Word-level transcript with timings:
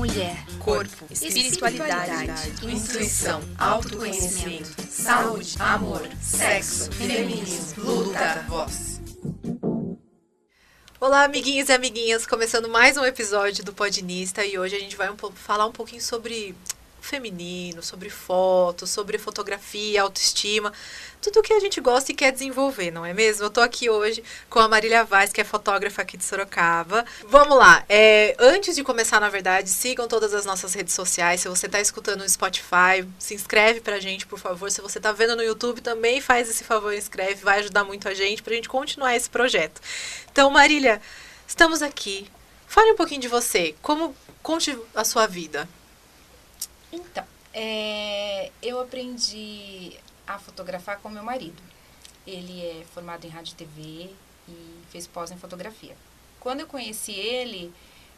mulher, 0.00 0.34
corpo, 0.58 1.04
espiritualidade, 1.10 2.48
intuição, 2.62 3.42
autoconhecimento, 3.58 4.80
saúde, 4.88 5.56
amor, 5.58 6.00
sexo, 6.22 6.90
feminismo, 6.90 7.84
luta, 7.84 8.46
voz. 8.48 8.98
Olá, 10.98 11.24
amiguinhos 11.24 11.68
e 11.68 11.72
amiguinhas, 11.74 12.24
começando 12.24 12.66
mais 12.66 12.96
um 12.96 13.04
episódio 13.04 13.62
do 13.62 13.74
Podinista 13.74 14.42
e 14.42 14.58
hoje 14.58 14.74
a 14.74 14.80
gente 14.80 14.96
vai 14.96 15.10
um 15.10 15.16
falar 15.34 15.66
um 15.66 15.72
pouquinho 15.72 16.00
sobre 16.00 16.54
feminino, 17.00 17.82
sobre 17.82 18.10
foto, 18.10 18.86
sobre 18.86 19.18
fotografia, 19.18 20.02
autoestima, 20.02 20.72
tudo 21.20 21.42
que 21.42 21.52
a 21.52 21.60
gente 21.60 21.80
gosta 21.80 22.12
e 22.12 22.14
quer 22.14 22.32
desenvolver, 22.32 22.90
não 22.90 23.04
é 23.04 23.12
mesmo? 23.12 23.44
Eu 23.44 23.50
tô 23.50 23.60
aqui 23.60 23.90
hoje 23.90 24.24
com 24.48 24.58
a 24.58 24.68
Marília 24.68 25.04
Vaz, 25.04 25.32
que 25.32 25.40
é 25.40 25.44
fotógrafa 25.44 26.02
aqui 26.02 26.16
de 26.16 26.24
Sorocaba. 26.24 27.04
Vamos 27.26 27.56
lá, 27.56 27.84
é, 27.88 28.34
antes 28.38 28.74
de 28.74 28.82
começar, 28.82 29.20
na 29.20 29.28
verdade, 29.28 29.68
sigam 29.68 30.08
todas 30.08 30.32
as 30.32 30.44
nossas 30.44 30.72
redes 30.72 30.94
sociais. 30.94 31.40
Se 31.40 31.48
você 31.48 31.68
tá 31.68 31.80
escutando 31.80 32.20
no 32.20 32.28
Spotify, 32.28 33.06
se 33.18 33.34
inscreve 33.34 33.80
pra 33.80 34.00
gente, 34.00 34.26
por 34.26 34.38
favor. 34.38 34.70
Se 34.70 34.80
você 34.80 34.98
tá 34.98 35.12
vendo 35.12 35.36
no 35.36 35.42
YouTube, 35.42 35.80
também 35.80 36.20
faz 36.20 36.48
esse 36.48 36.64
favor, 36.64 36.94
inscreve, 36.94 37.42
vai 37.42 37.60
ajudar 37.60 37.84
muito 37.84 38.08
a 38.08 38.14
gente 38.14 38.42
pra 38.42 38.54
gente 38.54 38.68
continuar 38.68 39.14
esse 39.14 39.28
projeto. 39.28 39.80
Então, 40.30 40.50
Marília, 40.50 41.00
estamos 41.46 41.82
aqui. 41.82 42.28
Fale 42.66 42.92
um 42.92 42.96
pouquinho 42.96 43.20
de 43.20 43.28
você. 43.28 43.74
Como 43.82 44.14
conte 44.42 44.78
a 44.94 45.04
sua 45.04 45.26
vida? 45.26 45.68
Então, 46.92 47.24
é, 47.52 48.50
eu 48.62 48.80
aprendi 48.80 49.96
a 50.26 50.38
fotografar 50.38 50.98
com 50.98 51.08
meu 51.08 51.22
marido. 51.22 51.62
Ele 52.26 52.60
é 52.64 52.84
formado 52.94 53.24
em 53.24 53.30
rádio 53.30 53.52
e 53.52 53.56
TV 53.56 54.10
e 54.48 54.82
fez 54.90 55.06
pós 55.06 55.30
em 55.30 55.38
fotografia. 55.38 55.96
Quando 56.38 56.60
eu 56.60 56.66
conheci 56.66 57.12
ele, 57.12 57.72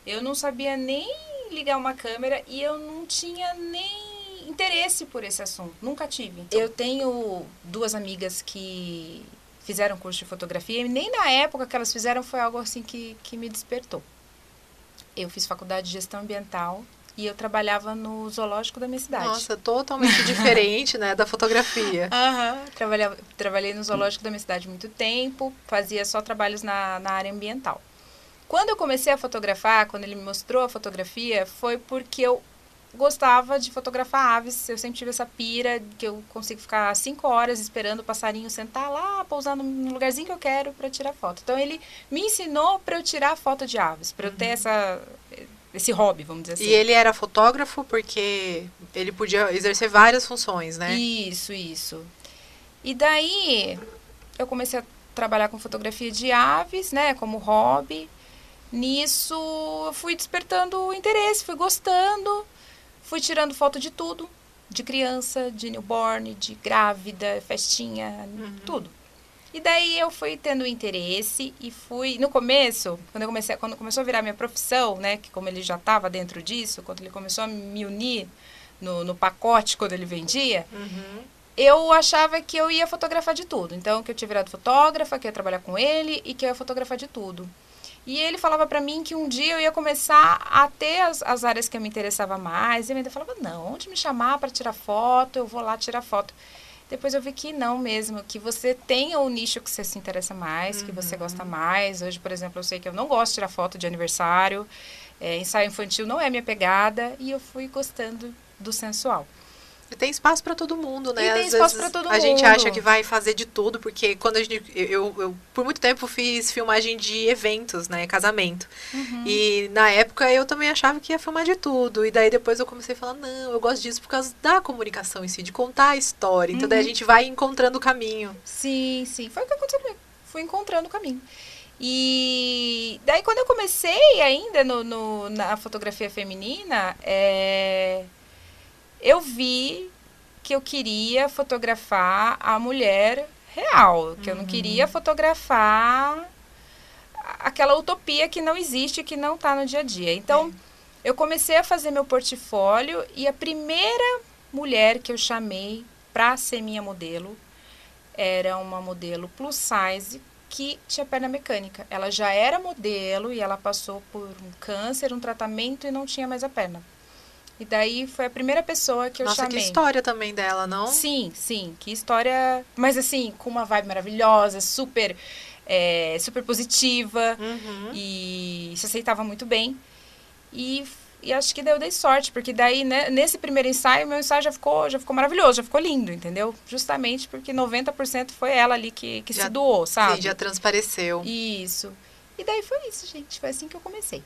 eu 0.06 0.22
não 0.22 0.34
sabia 0.34 0.76
nem 0.76 1.08
ligar 1.50 1.76
uma 1.76 1.94
câmera 1.94 2.42
e 2.46 2.62
eu 2.62 2.78
não 2.78 3.06
tinha 3.06 3.54
nem 3.54 4.48
interesse 4.48 5.06
por 5.06 5.24
esse 5.24 5.42
assunto. 5.42 5.74
Nunca 5.80 6.06
tive. 6.06 6.44
Eu 6.50 6.68
tenho 6.68 7.46
duas 7.64 7.94
amigas 7.94 8.42
que 8.42 9.24
fizeram 9.64 9.96
curso 9.96 10.18
de 10.20 10.24
fotografia 10.24 10.80
e 10.80 10.88
nem 10.88 11.10
na 11.10 11.30
época 11.30 11.66
que 11.66 11.76
elas 11.76 11.92
fizeram 11.92 12.22
foi 12.22 12.40
algo 12.40 12.58
assim 12.58 12.82
que, 12.82 13.16
que 13.22 13.36
me 13.36 13.48
despertou. 13.48 14.02
Eu 15.16 15.30
fiz 15.30 15.46
faculdade 15.46 15.86
de 15.86 15.92
gestão 15.92 16.20
ambiental 16.20 16.84
e 17.16 17.26
eu 17.26 17.34
trabalhava 17.34 17.94
no 17.94 18.28
zoológico 18.30 18.80
da 18.80 18.88
minha 18.88 18.98
cidade. 18.98 19.26
Nossa, 19.26 19.56
totalmente 19.56 20.22
diferente, 20.24 20.96
né, 20.96 21.14
da 21.14 21.26
fotografia. 21.26 22.08
Aham, 22.10 22.52
uhum. 22.52 22.64
trabalhava, 22.74 23.18
trabalhei 23.36 23.74
no 23.74 23.84
zoológico 23.84 24.24
da 24.24 24.30
minha 24.30 24.40
cidade 24.40 24.68
muito 24.68 24.88
tempo, 24.88 25.52
fazia 25.66 26.04
só 26.04 26.22
trabalhos 26.22 26.62
na, 26.62 26.98
na 27.00 27.10
área 27.10 27.32
ambiental. 27.32 27.80
Quando 28.48 28.70
eu 28.70 28.76
comecei 28.76 29.12
a 29.12 29.16
fotografar, 29.16 29.86
quando 29.86 30.04
ele 30.04 30.14
me 30.14 30.22
mostrou 30.22 30.62
a 30.62 30.68
fotografia, 30.68 31.46
foi 31.46 31.78
porque 31.78 32.22
eu 32.22 32.42
gostava 32.94 33.58
de 33.58 33.70
fotografar 33.70 34.36
aves. 34.36 34.68
Eu 34.68 34.76
sempre 34.76 34.98
tive 34.98 35.10
essa 35.10 35.24
pira 35.24 35.82
que 35.98 36.06
eu 36.06 36.22
consigo 36.28 36.60
ficar 36.60 36.94
cinco 36.94 37.26
horas 37.26 37.58
esperando 37.58 38.00
o 38.00 38.04
passarinho 38.04 38.50
sentar 38.50 38.90
lá, 38.90 39.24
pousar 39.24 39.56
no 39.56 39.92
lugarzinho 39.92 40.26
que 40.26 40.32
eu 40.32 40.38
quero 40.38 40.72
para 40.72 40.90
tirar 40.90 41.12
foto. 41.14 41.40
Então 41.42 41.58
ele 41.58 41.80
me 42.10 42.20
ensinou 42.20 42.78
para 42.80 42.96
eu 42.96 43.02
tirar 43.02 43.36
foto 43.36 43.66
de 43.66 43.78
aves, 43.78 44.12
para 44.12 44.28
eu 44.28 44.36
ter 44.36 44.46
uhum. 44.46 44.52
essa 44.52 45.02
esse 45.74 45.90
hobby, 45.92 46.22
vamos 46.22 46.42
dizer 46.42 46.54
assim. 46.54 46.64
E 46.64 46.68
ele 46.68 46.92
era 46.92 47.12
fotógrafo 47.12 47.84
porque 47.84 48.64
ele 48.94 49.12
podia 49.12 49.52
exercer 49.54 49.88
várias 49.88 50.26
funções, 50.26 50.76
né? 50.76 50.94
Isso, 50.94 51.52
isso. 51.52 52.04
E 52.84 52.94
daí 52.94 53.78
eu 54.38 54.46
comecei 54.46 54.80
a 54.80 54.84
trabalhar 55.14 55.48
com 55.48 55.58
fotografia 55.58 56.10
de 56.10 56.32
aves, 56.32 56.92
né, 56.92 57.14
como 57.14 57.38
hobby. 57.38 58.08
Nisso 58.70 59.34
eu 59.86 59.92
fui 59.92 60.16
despertando 60.16 60.80
o 60.80 60.94
interesse, 60.94 61.44
fui 61.44 61.54
gostando, 61.54 62.46
fui 63.02 63.20
tirando 63.20 63.54
foto 63.54 63.78
de 63.78 63.90
tudo, 63.90 64.28
de 64.68 64.82
criança, 64.82 65.50
de 65.50 65.70
newborn, 65.70 66.34
de 66.34 66.54
grávida, 66.54 67.42
festinha, 67.46 68.26
uhum. 68.26 68.56
tudo. 68.64 68.90
E 69.54 69.60
daí 69.60 69.98
eu 69.98 70.10
fui 70.10 70.36
tendo 70.36 70.66
interesse 70.66 71.52
e 71.60 71.70
fui 71.70 72.18
no 72.18 72.30
começo, 72.30 72.98
quando 73.10 73.22
eu 73.22 73.28
comecei, 73.28 73.56
quando 73.56 73.76
começou 73.76 74.00
a 74.00 74.04
virar 74.04 74.22
minha 74.22 74.34
profissão, 74.34 74.96
né, 74.96 75.18
que 75.18 75.30
como 75.30 75.48
ele 75.48 75.62
já 75.62 75.76
estava 75.76 76.08
dentro 76.08 76.42
disso, 76.42 76.82
quando 76.82 77.00
ele 77.00 77.10
começou 77.10 77.44
a 77.44 77.46
me 77.46 77.84
unir 77.84 78.26
no, 78.80 79.04
no 79.04 79.14
pacote 79.14 79.76
quando 79.76 79.92
ele 79.92 80.06
vendia, 80.06 80.66
uhum. 80.72 81.22
eu 81.56 81.92
achava 81.92 82.40
que 82.40 82.56
eu 82.56 82.70
ia 82.70 82.86
fotografar 82.86 83.34
de 83.34 83.44
tudo. 83.44 83.74
Então 83.74 84.02
que 84.02 84.10
eu 84.10 84.14
tinha 84.14 84.28
virado 84.28 84.50
fotógrafa, 84.50 85.18
que 85.18 85.26
eu 85.26 85.28
ia 85.28 85.34
trabalhar 85.34 85.58
com 85.58 85.78
ele 85.78 86.22
e 86.24 86.32
que 86.32 86.46
eu 86.46 86.48
ia 86.48 86.54
fotografar 86.54 86.96
de 86.96 87.06
tudo. 87.06 87.48
E 88.06 88.18
ele 88.18 88.36
falava 88.36 88.66
para 88.66 88.80
mim 88.80 89.04
que 89.04 89.14
um 89.14 89.28
dia 89.28 89.54
eu 89.54 89.60
ia 89.60 89.70
começar 89.70 90.40
a 90.50 90.68
ter 90.68 91.02
as, 91.02 91.22
as 91.22 91.44
áreas 91.44 91.68
que 91.68 91.76
eu 91.76 91.80
me 91.80 91.88
interessava 91.88 92.36
mais. 92.36 92.88
E 92.88 92.92
eu 92.92 92.96
ainda 92.96 93.10
falava, 93.10 93.34
não, 93.40 93.74
onde 93.74 93.88
me 93.88 93.96
chamar 93.96 94.38
para 94.38 94.50
tirar 94.50 94.72
foto, 94.72 95.36
eu 95.36 95.46
vou 95.46 95.60
lá 95.60 95.78
tirar 95.78 96.02
foto. 96.02 96.34
Depois 96.88 97.14
eu 97.14 97.22
vi 97.22 97.32
que 97.32 97.52
não 97.52 97.78
mesmo, 97.78 98.22
que 98.22 98.38
você 98.38 98.74
tenha 98.74 99.18
o 99.18 99.28
nicho 99.28 99.60
que 99.60 99.70
você 99.70 99.82
se 99.82 99.98
interessa 99.98 100.34
mais, 100.34 100.80
uhum. 100.80 100.86
que 100.86 100.92
você 100.92 101.16
gosta 101.16 101.42
uhum. 101.42 101.48
mais. 101.48 102.02
Hoje, 102.02 102.18
por 102.18 102.30
exemplo, 102.30 102.58
eu 102.58 102.62
sei 102.62 102.78
que 102.78 102.88
eu 102.88 102.92
não 102.92 103.06
gosto 103.06 103.32
de 103.32 103.34
tirar 103.36 103.48
foto 103.48 103.78
de 103.78 103.86
aniversário, 103.86 104.66
é, 105.20 105.38
ensaio 105.38 105.68
infantil 105.68 106.06
não 106.06 106.20
é 106.20 106.28
minha 106.28 106.42
pegada, 106.42 107.14
e 107.18 107.30
eu 107.30 107.40
fui 107.40 107.66
gostando 107.68 108.34
do 108.58 108.72
sensual. 108.72 109.26
Tem 109.96 110.10
espaço 110.10 110.42
para 110.42 110.54
todo 110.54 110.76
mundo, 110.76 111.12
né? 111.12 111.26
E 111.26 111.32
tem 111.32 111.46
Às 111.46 111.52
espaço 111.52 111.76
para 111.76 111.90
todo 111.90 112.06
a 112.06 112.10
mundo. 112.10 112.16
A 112.16 112.18
gente 112.18 112.44
acha 112.44 112.70
que 112.70 112.80
vai 112.80 113.02
fazer 113.02 113.34
de 113.34 113.46
tudo, 113.46 113.78
porque 113.78 114.16
quando 114.16 114.36
a 114.36 114.42
gente. 114.42 114.62
Eu, 114.74 115.14
eu 115.18 115.34
por 115.54 115.64
muito 115.64 115.80
tempo 115.80 116.06
fiz 116.06 116.50
filmagem 116.50 116.96
de 116.96 117.28
eventos, 117.28 117.88
né? 117.88 118.06
Casamento. 118.06 118.68
Uhum. 118.92 119.24
E 119.26 119.70
na 119.72 119.90
época 119.90 120.30
eu 120.30 120.44
também 120.44 120.70
achava 120.70 121.00
que 121.00 121.12
ia 121.12 121.18
filmar 121.18 121.44
de 121.44 121.56
tudo. 121.56 122.04
E 122.04 122.10
daí 122.10 122.30
depois 122.30 122.58
eu 122.60 122.66
comecei 122.66 122.94
a 122.94 122.98
falar, 122.98 123.14
não, 123.14 123.52
eu 123.52 123.60
gosto 123.60 123.82
disso 123.82 124.00
por 124.00 124.08
causa 124.08 124.34
da 124.42 124.60
comunicação 124.60 125.24
em 125.24 125.28
si, 125.28 125.42
de 125.42 125.52
contar 125.52 125.90
a 125.90 125.96
história. 125.96 126.52
Então 126.52 126.64
uhum. 126.64 126.68
daí 126.68 126.78
a 126.78 126.82
uhum. 126.82 126.88
gente 126.88 127.04
vai 127.04 127.24
encontrando 127.24 127.78
o 127.78 127.80
caminho. 127.80 128.36
Sim, 128.44 129.04
sim. 129.06 129.28
Foi 129.28 129.42
o 129.42 129.46
que 129.46 129.54
aconteceu 129.54 129.80
comigo. 129.80 129.98
Fui 130.26 130.42
encontrando 130.42 130.88
o 130.88 130.90
caminho. 130.90 131.20
E 131.80 133.00
daí 133.04 133.22
quando 133.22 133.38
eu 133.38 133.46
comecei 133.46 134.20
ainda 134.20 134.62
no, 134.62 134.84
no 134.84 135.28
na 135.30 135.56
fotografia 135.56 136.08
feminina, 136.08 136.96
é 137.02 138.04
eu 139.02 139.20
vi 139.20 139.90
que 140.42 140.54
eu 140.54 140.60
queria 140.60 141.28
fotografar 141.28 142.36
a 142.40 142.58
mulher 142.58 143.28
real, 143.54 144.16
que 144.22 144.30
uhum. 144.30 144.36
eu 144.36 144.42
não 144.42 144.46
queria 144.46 144.86
uhum. 144.86 144.90
fotografar 144.90 146.28
aquela 147.38 147.76
utopia 147.76 148.28
que 148.28 148.40
não 148.40 148.56
existe, 148.56 149.02
que 149.02 149.16
não 149.16 149.34
está 149.34 149.54
no 149.54 149.66
dia 149.66 149.80
a 149.80 149.82
dia. 149.82 150.12
Então, 150.14 150.52
é. 151.04 151.08
eu 151.08 151.14
comecei 151.14 151.56
a 151.56 151.64
fazer 151.64 151.90
meu 151.90 152.04
portfólio 152.04 153.04
e 153.14 153.26
a 153.26 153.32
primeira 153.32 154.20
mulher 154.52 154.98
que 154.98 155.12
eu 155.12 155.18
chamei 155.18 155.84
para 156.12 156.36
ser 156.36 156.60
minha 156.60 156.82
modelo 156.82 157.36
era 158.14 158.58
uma 158.58 158.80
modelo 158.80 159.28
plus 159.36 159.56
size 159.56 160.20
que 160.48 160.78
tinha 160.86 161.06
perna 161.06 161.28
mecânica. 161.28 161.86
Ela 161.88 162.10
já 162.10 162.30
era 162.30 162.58
modelo 162.58 163.32
e 163.32 163.40
ela 163.40 163.56
passou 163.56 164.02
por 164.12 164.28
um 164.28 164.52
câncer, 164.60 165.12
um 165.12 165.20
tratamento 165.20 165.86
e 165.86 165.90
não 165.90 166.04
tinha 166.04 166.28
mais 166.28 166.44
a 166.44 166.48
perna. 166.48 166.82
E 167.60 167.64
daí 167.64 168.06
foi 168.06 168.24
a 168.26 168.30
primeira 168.30 168.62
pessoa 168.62 169.08
que 169.08 169.22
eu 169.22 169.26
Nossa, 169.26 169.36
chamei. 169.36 169.54
Nossa, 169.54 169.64
que 169.64 169.68
história 169.68 170.02
também 170.02 170.34
dela, 170.34 170.66
não? 170.66 170.86
Sim, 170.86 171.30
sim. 171.34 171.76
Que 171.78 171.92
história. 171.92 172.64
Mas 172.74 172.96
assim, 172.96 173.32
com 173.38 173.48
uma 173.48 173.64
vibe 173.64 173.88
maravilhosa, 173.88 174.60
super. 174.60 175.16
É, 175.64 176.16
super 176.18 176.42
positiva. 176.42 177.36
Uhum. 177.38 177.90
E 177.94 178.74
se 178.76 178.86
aceitava 178.86 179.22
muito 179.22 179.46
bem. 179.46 179.76
E, 180.52 180.84
e 181.22 181.32
acho 181.32 181.54
que 181.54 181.62
daí 181.62 181.74
eu 181.74 181.78
dei 181.78 181.90
sorte, 181.90 182.32
porque 182.32 182.52
daí, 182.52 182.84
né, 182.84 183.08
nesse 183.10 183.38
primeiro 183.38 183.68
ensaio, 183.68 184.06
meu 184.06 184.18
ensaio 184.18 184.42
já 184.42 184.52
ficou, 184.52 184.90
já 184.90 184.98
ficou 184.98 185.14
maravilhoso, 185.14 185.54
já 185.54 185.62
ficou 185.62 185.80
lindo, 185.80 186.12
entendeu? 186.12 186.54
Justamente 186.66 187.28
porque 187.28 187.52
90% 187.52 188.32
foi 188.32 188.52
ela 188.52 188.74
ali 188.74 188.90
que, 188.90 189.22
que 189.22 189.32
já, 189.32 189.44
se 189.44 189.48
doou, 189.48 189.86
sabe? 189.86 190.16
Sim, 190.16 190.22
já 190.22 190.34
transpareceu. 190.34 191.22
Isso. 191.24 191.92
E 192.36 192.44
daí 192.44 192.62
foi 192.62 192.88
isso, 192.88 193.06
gente. 193.06 193.38
Foi 193.38 193.50
assim 193.50 193.68
que 193.68 193.76
eu 193.76 193.80
comecei. 193.80 194.22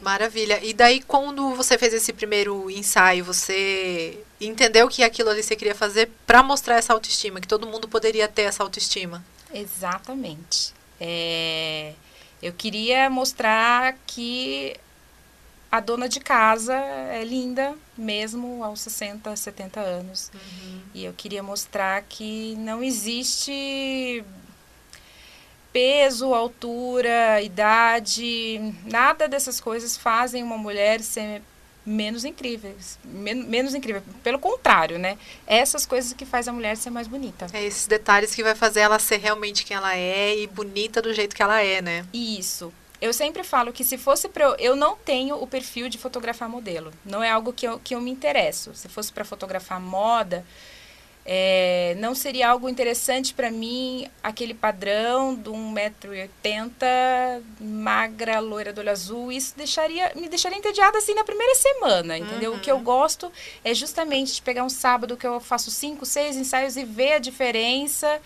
Maravilha. 0.00 0.62
E 0.62 0.72
daí, 0.72 1.00
quando 1.00 1.54
você 1.54 1.78
fez 1.78 1.94
esse 1.94 2.12
primeiro 2.12 2.70
ensaio, 2.70 3.24
você 3.24 4.18
entendeu 4.40 4.88
que 4.88 5.02
aquilo 5.02 5.30
ali 5.30 5.42
você 5.42 5.56
queria 5.56 5.74
fazer 5.74 6.10
para 6.26 6.42
mostrar 6.42 6.76
essa 6.76 6.92
autoestima, 6.92 7.40
que 7.40 7.48
todo 7.48 7.66
mundo 7.66 7.88
poderia 7.88 8.28
ter 8.28 8.42
essa 8.42 8.62
autoestima? 8.62 9.24
Exatamente. 9.52 10.74
É, 11.00 11.92
eu 12.42 12.52
queria 12.52 13.08
mostrar 13.08 13.96
que 14.06 14.76
a 15.70 15.80
dona 15.80 16.08
de 16.08 16.20
casa 16.20 16.74
é 16.74 17.24
linda, 17.24 17.74
mesmo 17.96 18.62
aos 18.62 18.80
60, 18.80 19.34
70 19.34 19.80
anos. 19.80 20.30
Uhum. 20.32 20.80
E 20.94 21.04
eu 21.04 21.12
queria 21.12 21.42
mostrar 21.42 22.02
que 22.02 22.54
não 22.56 22.82
existe 22.82 24.24
peso, 25.74 26.32
altura, 26.32 27.42
idade, 27.42 28.60
nada 28.84 29.26
dessas 29.26 29.60
coisas 29.60 29.96
fazem 29.96 30.40
uma 30.40 30.56
mulher 30.56 31.00
ser 31.00 31.42
menos 31.84 32.24
incrível, 32.24 32.72
men 33.04 33.34
menos 33.34 33.74
incrível. 33.74 34.00
Pelo 34.22 34.38
contrário, 34.38 35.00
né? 35.00 35.18
Essas 35.44 35.84
coisas 35.84 36.12
que 36.12 36.24
faz 36.24 36.46
a 36.46 36.52
mulher 36.52 36.76
ser 36.76 36.90
mais 36.90 37.08
bonita. 37.08 37.48
É 37.52 37.64
esses 37.64 37.88
detalhes 37.88 38.32
que 38.36 38.42
vai 38.42 38.54
fazer 38.54 38.80
ela 38.80 39.00
ser 39.00 39.18
realmente 39.18 39.64
quem 39.64 39.76
ela 39.76 39.96
é 39.96 40.38
e 40.38 40.46
bonita 40.46 41.02
do 41.02 41.12
jeito 41.12 41.34
que 41.34 41.42
ela 41.42 41.60
é, 41.60 41.82
né? 41.82 42.06
Isso. 42.14 42.72
eu 43.00 43.12
sempre 43.12 43.42
falo 43.42 43.72
que 43.72 43.82
se 43.82 43.98
fosse 43.98 44.28
para 44.28 44.44
eu, 44.44 44.56
eu 44.58 44.76
não 44.76 44.96
tenho 44.96 45.34
o 45.42 45.46
perfil 45.46 45.88
de 45.88 45.98
fotografar 45.98 46.48
modelo. 46.48 46.92
Não 47.04 47.20
é 47.22 47.30
algo 47.30 47.52
que 47.52 47.66
eu, 47.66 47.80
que 47.82 47.96
eu 47.96 48.00
me 48.00 48.12
interesso. 48.12 48.70
Se 48.74 48.88
fosse 48.88 49.12
para 49.12 49.24
fotografar 49.24 49.80
moda, 49.80 50.46
é, 51.26 51.96
não 51.98 52.14
seria 52.14 52.50
algo 52.50 52.68
interessante 52.68 53.32
para 53.32 53.50
mim 53.50 54.06
aquele 54.22 54.52
padrão 54.52 55.34
de 55.34 55.48
1,80m, 55.48 57.42
magra, 57.60 58.40
loira 58.40 58.74
do 58.74 58.80
olho 58.80 58.90
azul. 58.90 59.32
Isso 59.32 59.54
deixaria, 59.56 60.12
me 60.14 60.28
deixaria 60.28 60.58
entediada 60.58 60.98
assim 60.98 61.14
na 61.14 61.24
primeira 61.24 61.54
semana, 61.54 62.18
entendeu? 62.18 62.52
Uhum. 62.52 62.58
O 62.58 62.60
que 62.60 62.70
eu 62.70 62.76
uhum. 62.76 62.84
gosto 62.84 63.32
é 63.64 63.72
justamente 63.72 64.34
de 64.34 64.42
pegar 64.42 64.64
um 64.64 64.68
sábado 64.68 65.16
que 65.16 65.26
eu 65.26 65.40
faço 65.40 65.70
cinco, 65.70 66.04
seis 66.04 66.36
ensaios 66.36 66.76
e 66.76 66.84
ver 66.84 67.14
a 67.14 67.18
diferença 67.18 68.20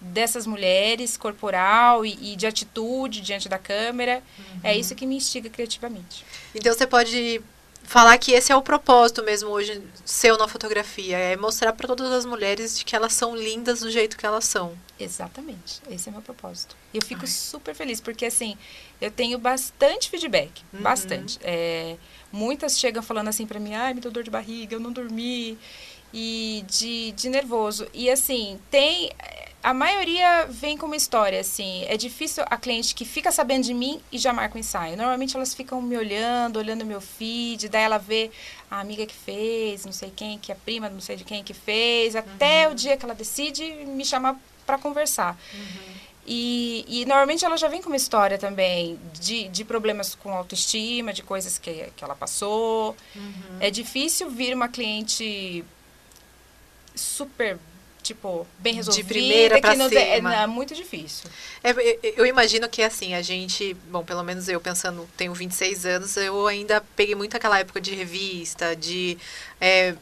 dessas 0.00 0.46
mulheres, 0.46 1.18
corporal 1.18 2.06
e, 2.06 2.32
e 2.32 2.36
de 2.36 2.46
atitude 2.46 3.20
diante 3.20 3.46
da 3.46 3.58
câmera. 3.58 4.12
É 4.12 4.16
uhum. 4.16 4.60
É 4.64 4.76
isso 4.78 4.94
que 4.94 5.04
me 5.04 5.16
instiga 5.16 5.50
criativamente. 5.50 6.24
Então 6.54 6.72
você 6.72 6.86
pode 6.86 7.42
falar 7.88 8.18
que 8.18 8.32
esse 8.32 8.52
é 8.52 8.56
o 8.56 8.60
propósito 8.60 9.24
mesmo 9.24 9.48
hoje 9.48 9.82
seu 10.04 10.36
na 10.36 10.46
fotografia, 10.46 11.16
é 11.16 11.36
mostrar 11.36 11.72
para 11.72 11.88
todas 11.88 12.12
as 12.12 12.26
mulheres 12.26 12.78
de 12.78 12.84
que 12.84 12.94
elas 12.94 13.14
são 13.14 13.34
lindas 13.34 13.80
do 13.80 13.90
jeito 13.90 14.14
que 14.16 14.26
elas 14.26 14.44
são. 14.44 14.76
Exatamente, 15.00 15.80
esse 15.90 16.10
é 16.10 16.12
meu 16.12 16.20
propósito. 16.20 16.76
E 16.92 16.98
eu 16.98 17.02
fico 17.02 17.22
Ai. 17.22 17.26
super 17.26 17.74
feliz 17.74 17.98
porque 17.98 18.26
assim 18.26 18.58
eu 19.00 19.10
tenho 19.10 19.38
bastante 19.38 20.10
feedback, 20.10 20.62
uhum. 20.70 20.82
bastante. 20.82 21.38
É, 21.42 21.96
muitas 22.30 22.78
chegam 22.78 23.02
falando 23.02 23.28
assim 23.28 23.46
para 23.46 23.58
mim, 23.58 23.74
ai, 23.74 23.94
me 23.94 24.02
deu 24.02 24.10
dor 24.10 24.22
de 24.22 24.30
barriga, 24.30 24.76
eu 24.76 24.80
não 24.80 24.92
dormi 24.92 25.58
e 26.12 26.62
de, 26.68 27.12
de 27.12 27.30
nervoso. 27.30 27.88
E 27.94 28.10
assim 28.10 28.60
tem 28.70 29.10
a 29.62 29.74
maioria 29.74 30.46
vem 30.48 30.76
com 30.76 30.86
uma 30.86 30.96
história, 30.96 31.40
assim. 31.40 31.84
É 31.86 31.96
difícil 31.96 32.44
a 32.46 32.56
cliente 32.56 32.94
que 32.94 33.04
fica 33.04 33.32
sabendo 33.32 33.64
de 33.64 33.74
mim 33.74 34.00
e 34.10 34.18
já 34.18 34.32
marca 34.32 34.56
o 34.56 34.58
ensaio. 34.58 34.96
Normalmente 34.96 35.36
elas 35.36 35.52
ficam 35.52 35.82
me 35.82 35.96
olhando, 35.96 36.58
olhando 36.58 36.86
meu 36.86 37.00
feed, 37.00 37.68
daí 37.68 37.82
ela 37.82 37.98
vê 37.98 38.30
a 38.70 38.80
amiga 38.80 39.04
que 39.04 39.14
fez, 39.14 39.84
não 39.84 39.92
sei 39.92 40.12
quem, 40.14 40.38
que 40.38 40.52
é 40.52 40.54
prima, 40.54 40.88
não 40.88 41.00
sei 41.00 41.16
de 41.16 41.24
quem 41.24 41.42
que 41.42 41.54
fez, 41.54 42.14
até 42.14 42.66
uhum. 42.66 42.72
o 42.72 42.76
dia 42.76 42.96
que 42.96 43.04
ela 43.04 43.14
decide 43.14 43.64
me 43.84 44.04
chamar 44.04 44.36
para 44.64 44.78
conversar. 44.78 45.36
Uhum. 45.52 45.98
E, 46.30 46.84
e, 46.86 47.06
normalmente 47.06 47.42
ela 47.42 47.56
já 47.56 47.68
vem 47.68 47.80
com 47.80 47.88
uma 47.88 47.96
história 47.96 48.36
também 48.36 48.98
de, 49.18 49.48
de 49.48 49.64
problemas 49.64 50.14
com 50.14 50.30
autoestima, 50.30 51.10
de 51.10 51.22
coisas 51.22 51.56
que, 51.56 51.90
que 51.96 52.04
ela 52.04 52.14
passou. 52.14 52.94
Uhum. 53.16 53.56
É 53.60 53.70
difícil 53.70 54.28
vir 54.28 54.54
uma 54.54 54.68
cliente 54.68 55.64
super 56.94 57.58
tipo, 58.08 58.46
bem 58.58 58.74
resolvida. 58.74 59.06
De 59.06 59.12
primeira 59.12 59.60
pra 59.60 59.74
não, 59.74 59.88
cima. 59.88 60.34
É, 60.34 60.42
é, 60.42 60.46
muito 60.46 60.74
difícil. 60.74 61.28
É, 61.62 61.74
eu 62.16 62.24
imagino 62.24 62.68
que, 62.68 62.82
assim, 62.82 63.14
a 63.14 63.22
gente... 63.22 63.74
Bom, 63.90 64.02
pelo 64.02 64.22
menos 64.22 64.48
eu 64.48 64.60
pensando, 64.60 65.08
tenho 65.16 65.34
26 65.34 65.86
anos, 65.86 66.16
eu 66.16 66.46
ainda 66.46 66.82
peguei 66.96 67.14
muito 67.14 67.36
aquela 67.36 67.58
época 67.58 67.80
de 67.80 67.94
revista, 67.94 68.74
de 68.74 69.18
é, 69.60 69.94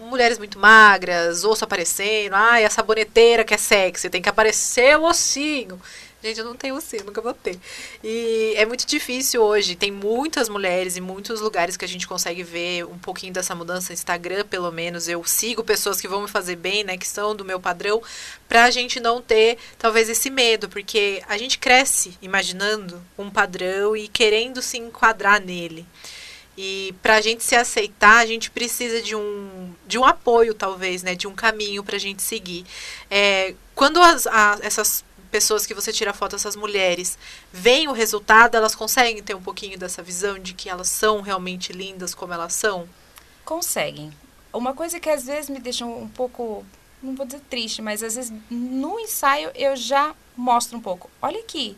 mulheres 0.00 0.38
muito 0.38 0.58
magras, 0.58 1.44
osso 1.44 1.64
aparecendo. 1.64 2.34
Ai, 2.34 2.64
a 2.64 2.70
saboneteira 2.70 3.44
que 3.44 3.54
é 3.54 3.58
sexy, 3.58 4.10
tem 4.10 4.22
que 4.22 4.28
aparecer 4.28 4.98
o 4.98 5.04
ossinho. 5.04 5.80
Gente, 6.24 6.38
eu 6.38 6.46
não 6.46 6.56
tenho 6.56 6.80
sim, 6.80 6.96
nunca 7.04 7.20
vou 7.20 7.34
ter. 7.34 7.60
E 8.02 8.54
é 8.56 8.64
muito 8.64 8.86
difícil 8.86 9.42
hoje. 9.42 9.76
Tem 9.76 9.90
muitas 9.90 10.48
mulheres 10.48 10.96
e 10.96 11.00
muitos 11.02 11.38
lugares 11.38 11.76
que 11.76 11.84
a 11.84 11.88
gente 11.88 12.08
consegue 12.08 12.42
ver 12.42 12.86
um 12.86 12.96
pouquinho 12.98 13.30
dessa 13.30 13.54
mudança. 13.54 13.92
Instagram, 13.92 14.46
pelo 14.46 14.72
menos. 14.72 15.06
Eu 15.06 15.22
sigo 15.24 15.62
pessoas 15.62 16.00
que 16.00 16.08
vão 16.08 16.22
me 16.22 16.28
fazer 16.28 16.56
bem, 16.56 16.82
né? 16.82 16.96
Que 16.96 17.06
são 17.06 17.36
do 17.36 17.44
meu 17.44 17.60
padrão. 17.60 18.02
Pra 18.48 18.70
gente 18.70 19.00
não 19.00 19.20
ter, 19.20 19.58
talvez, 19.76 20.08
esse 20.08 20.30
medo. 20.30 20.66
Porque 20.66 21.22
a 21.28 21.36
gente 21.36 21.58
cresce 21.58 22.16
imaginando 22.22 23.04
um 23.18 23.28
padrão 23.28 23.94
e 23.94 24.08
querendo 24.08 24.62
se 24.62 24.78
enquadrar 24.78 25.42
nele. 25.42 25.86
E 26.56 26.94
para 27.02 27.16
a 27.16 27.20
gente 27.20 27.44
se 27.44 27.54
aceitar, 27.54 28.16
a 28.16 28.26
gente 28.26 28.50
precisa 28.50 29.02
de 29.02 29.14
um, 29.14 29.74
de 29.86 29.98
um 29.98 30.04
apoio, 30.06 30.54
talvez, 30.54 31.02
né? 31.02 31.14
De 31.14 31.26
um 31.26 31.34
caminho 31.34 31.84
para 31.84 31.96
a 31.96 32.00
gente 32.00 32.22
seguir. 32.22 32.64
É, 33.10 33.54
quando 33.74 34.00
as, 34.00 34.26
a, 34.26 34.58
essas 34.62 35.04
pessoas 35.34 35.66
que 35.66 35.74
você 35.74 35.92
tira 35.92 36.12
foto, 36.12 36.36
essas 36.36 36.54
mulheres, 36.54 37.18
veem 37.52 37.88
o 37.88 37.92
resultado, 37.92 38.54
elas 38.54 38.72
conseguem 38.72 39.20
ter 39.20 39.34
um 39.34 39.42
pouquinho 39.42 39.76
dessa 39.76 40.00
visão 40.00 40.38
de 40.38 40.54
que 40.54 40.68
elas 40.68 40.88
são 40.88 41.20
realmente 41.20 41.72
lindas 41.72 42.14
como 42.14 42.32
elas 42.32 42.52
são? 42.52 42.88
Conseguem. 43.44 44.12
Uma 44.52 44.74
coisa 44.74 45.00
que 45.00 45.10
às 45.10 45.24
vezes 45.24 45.50
me 45.50 45.58
deixa 45.58 45.84
um 45.84 46.08
pouco, 46.08 46.64
não 47.02 47.16
vou 47.16 47.26
dizer 47.26 47.40
triste, 47.50 47.82
mas 47.82 48.00
às 48.00 48.14
vezes 48.14 48.32
no 48.48 49.00
ensaio 49.00 49.50
eu 49.56 49.74
já 49.74 50.14
mostro 50.36 50.78
um 50.78 50.80
pouco. 50.80 51.10
Olha 51.20 51.40
aqui. 51.40 51.76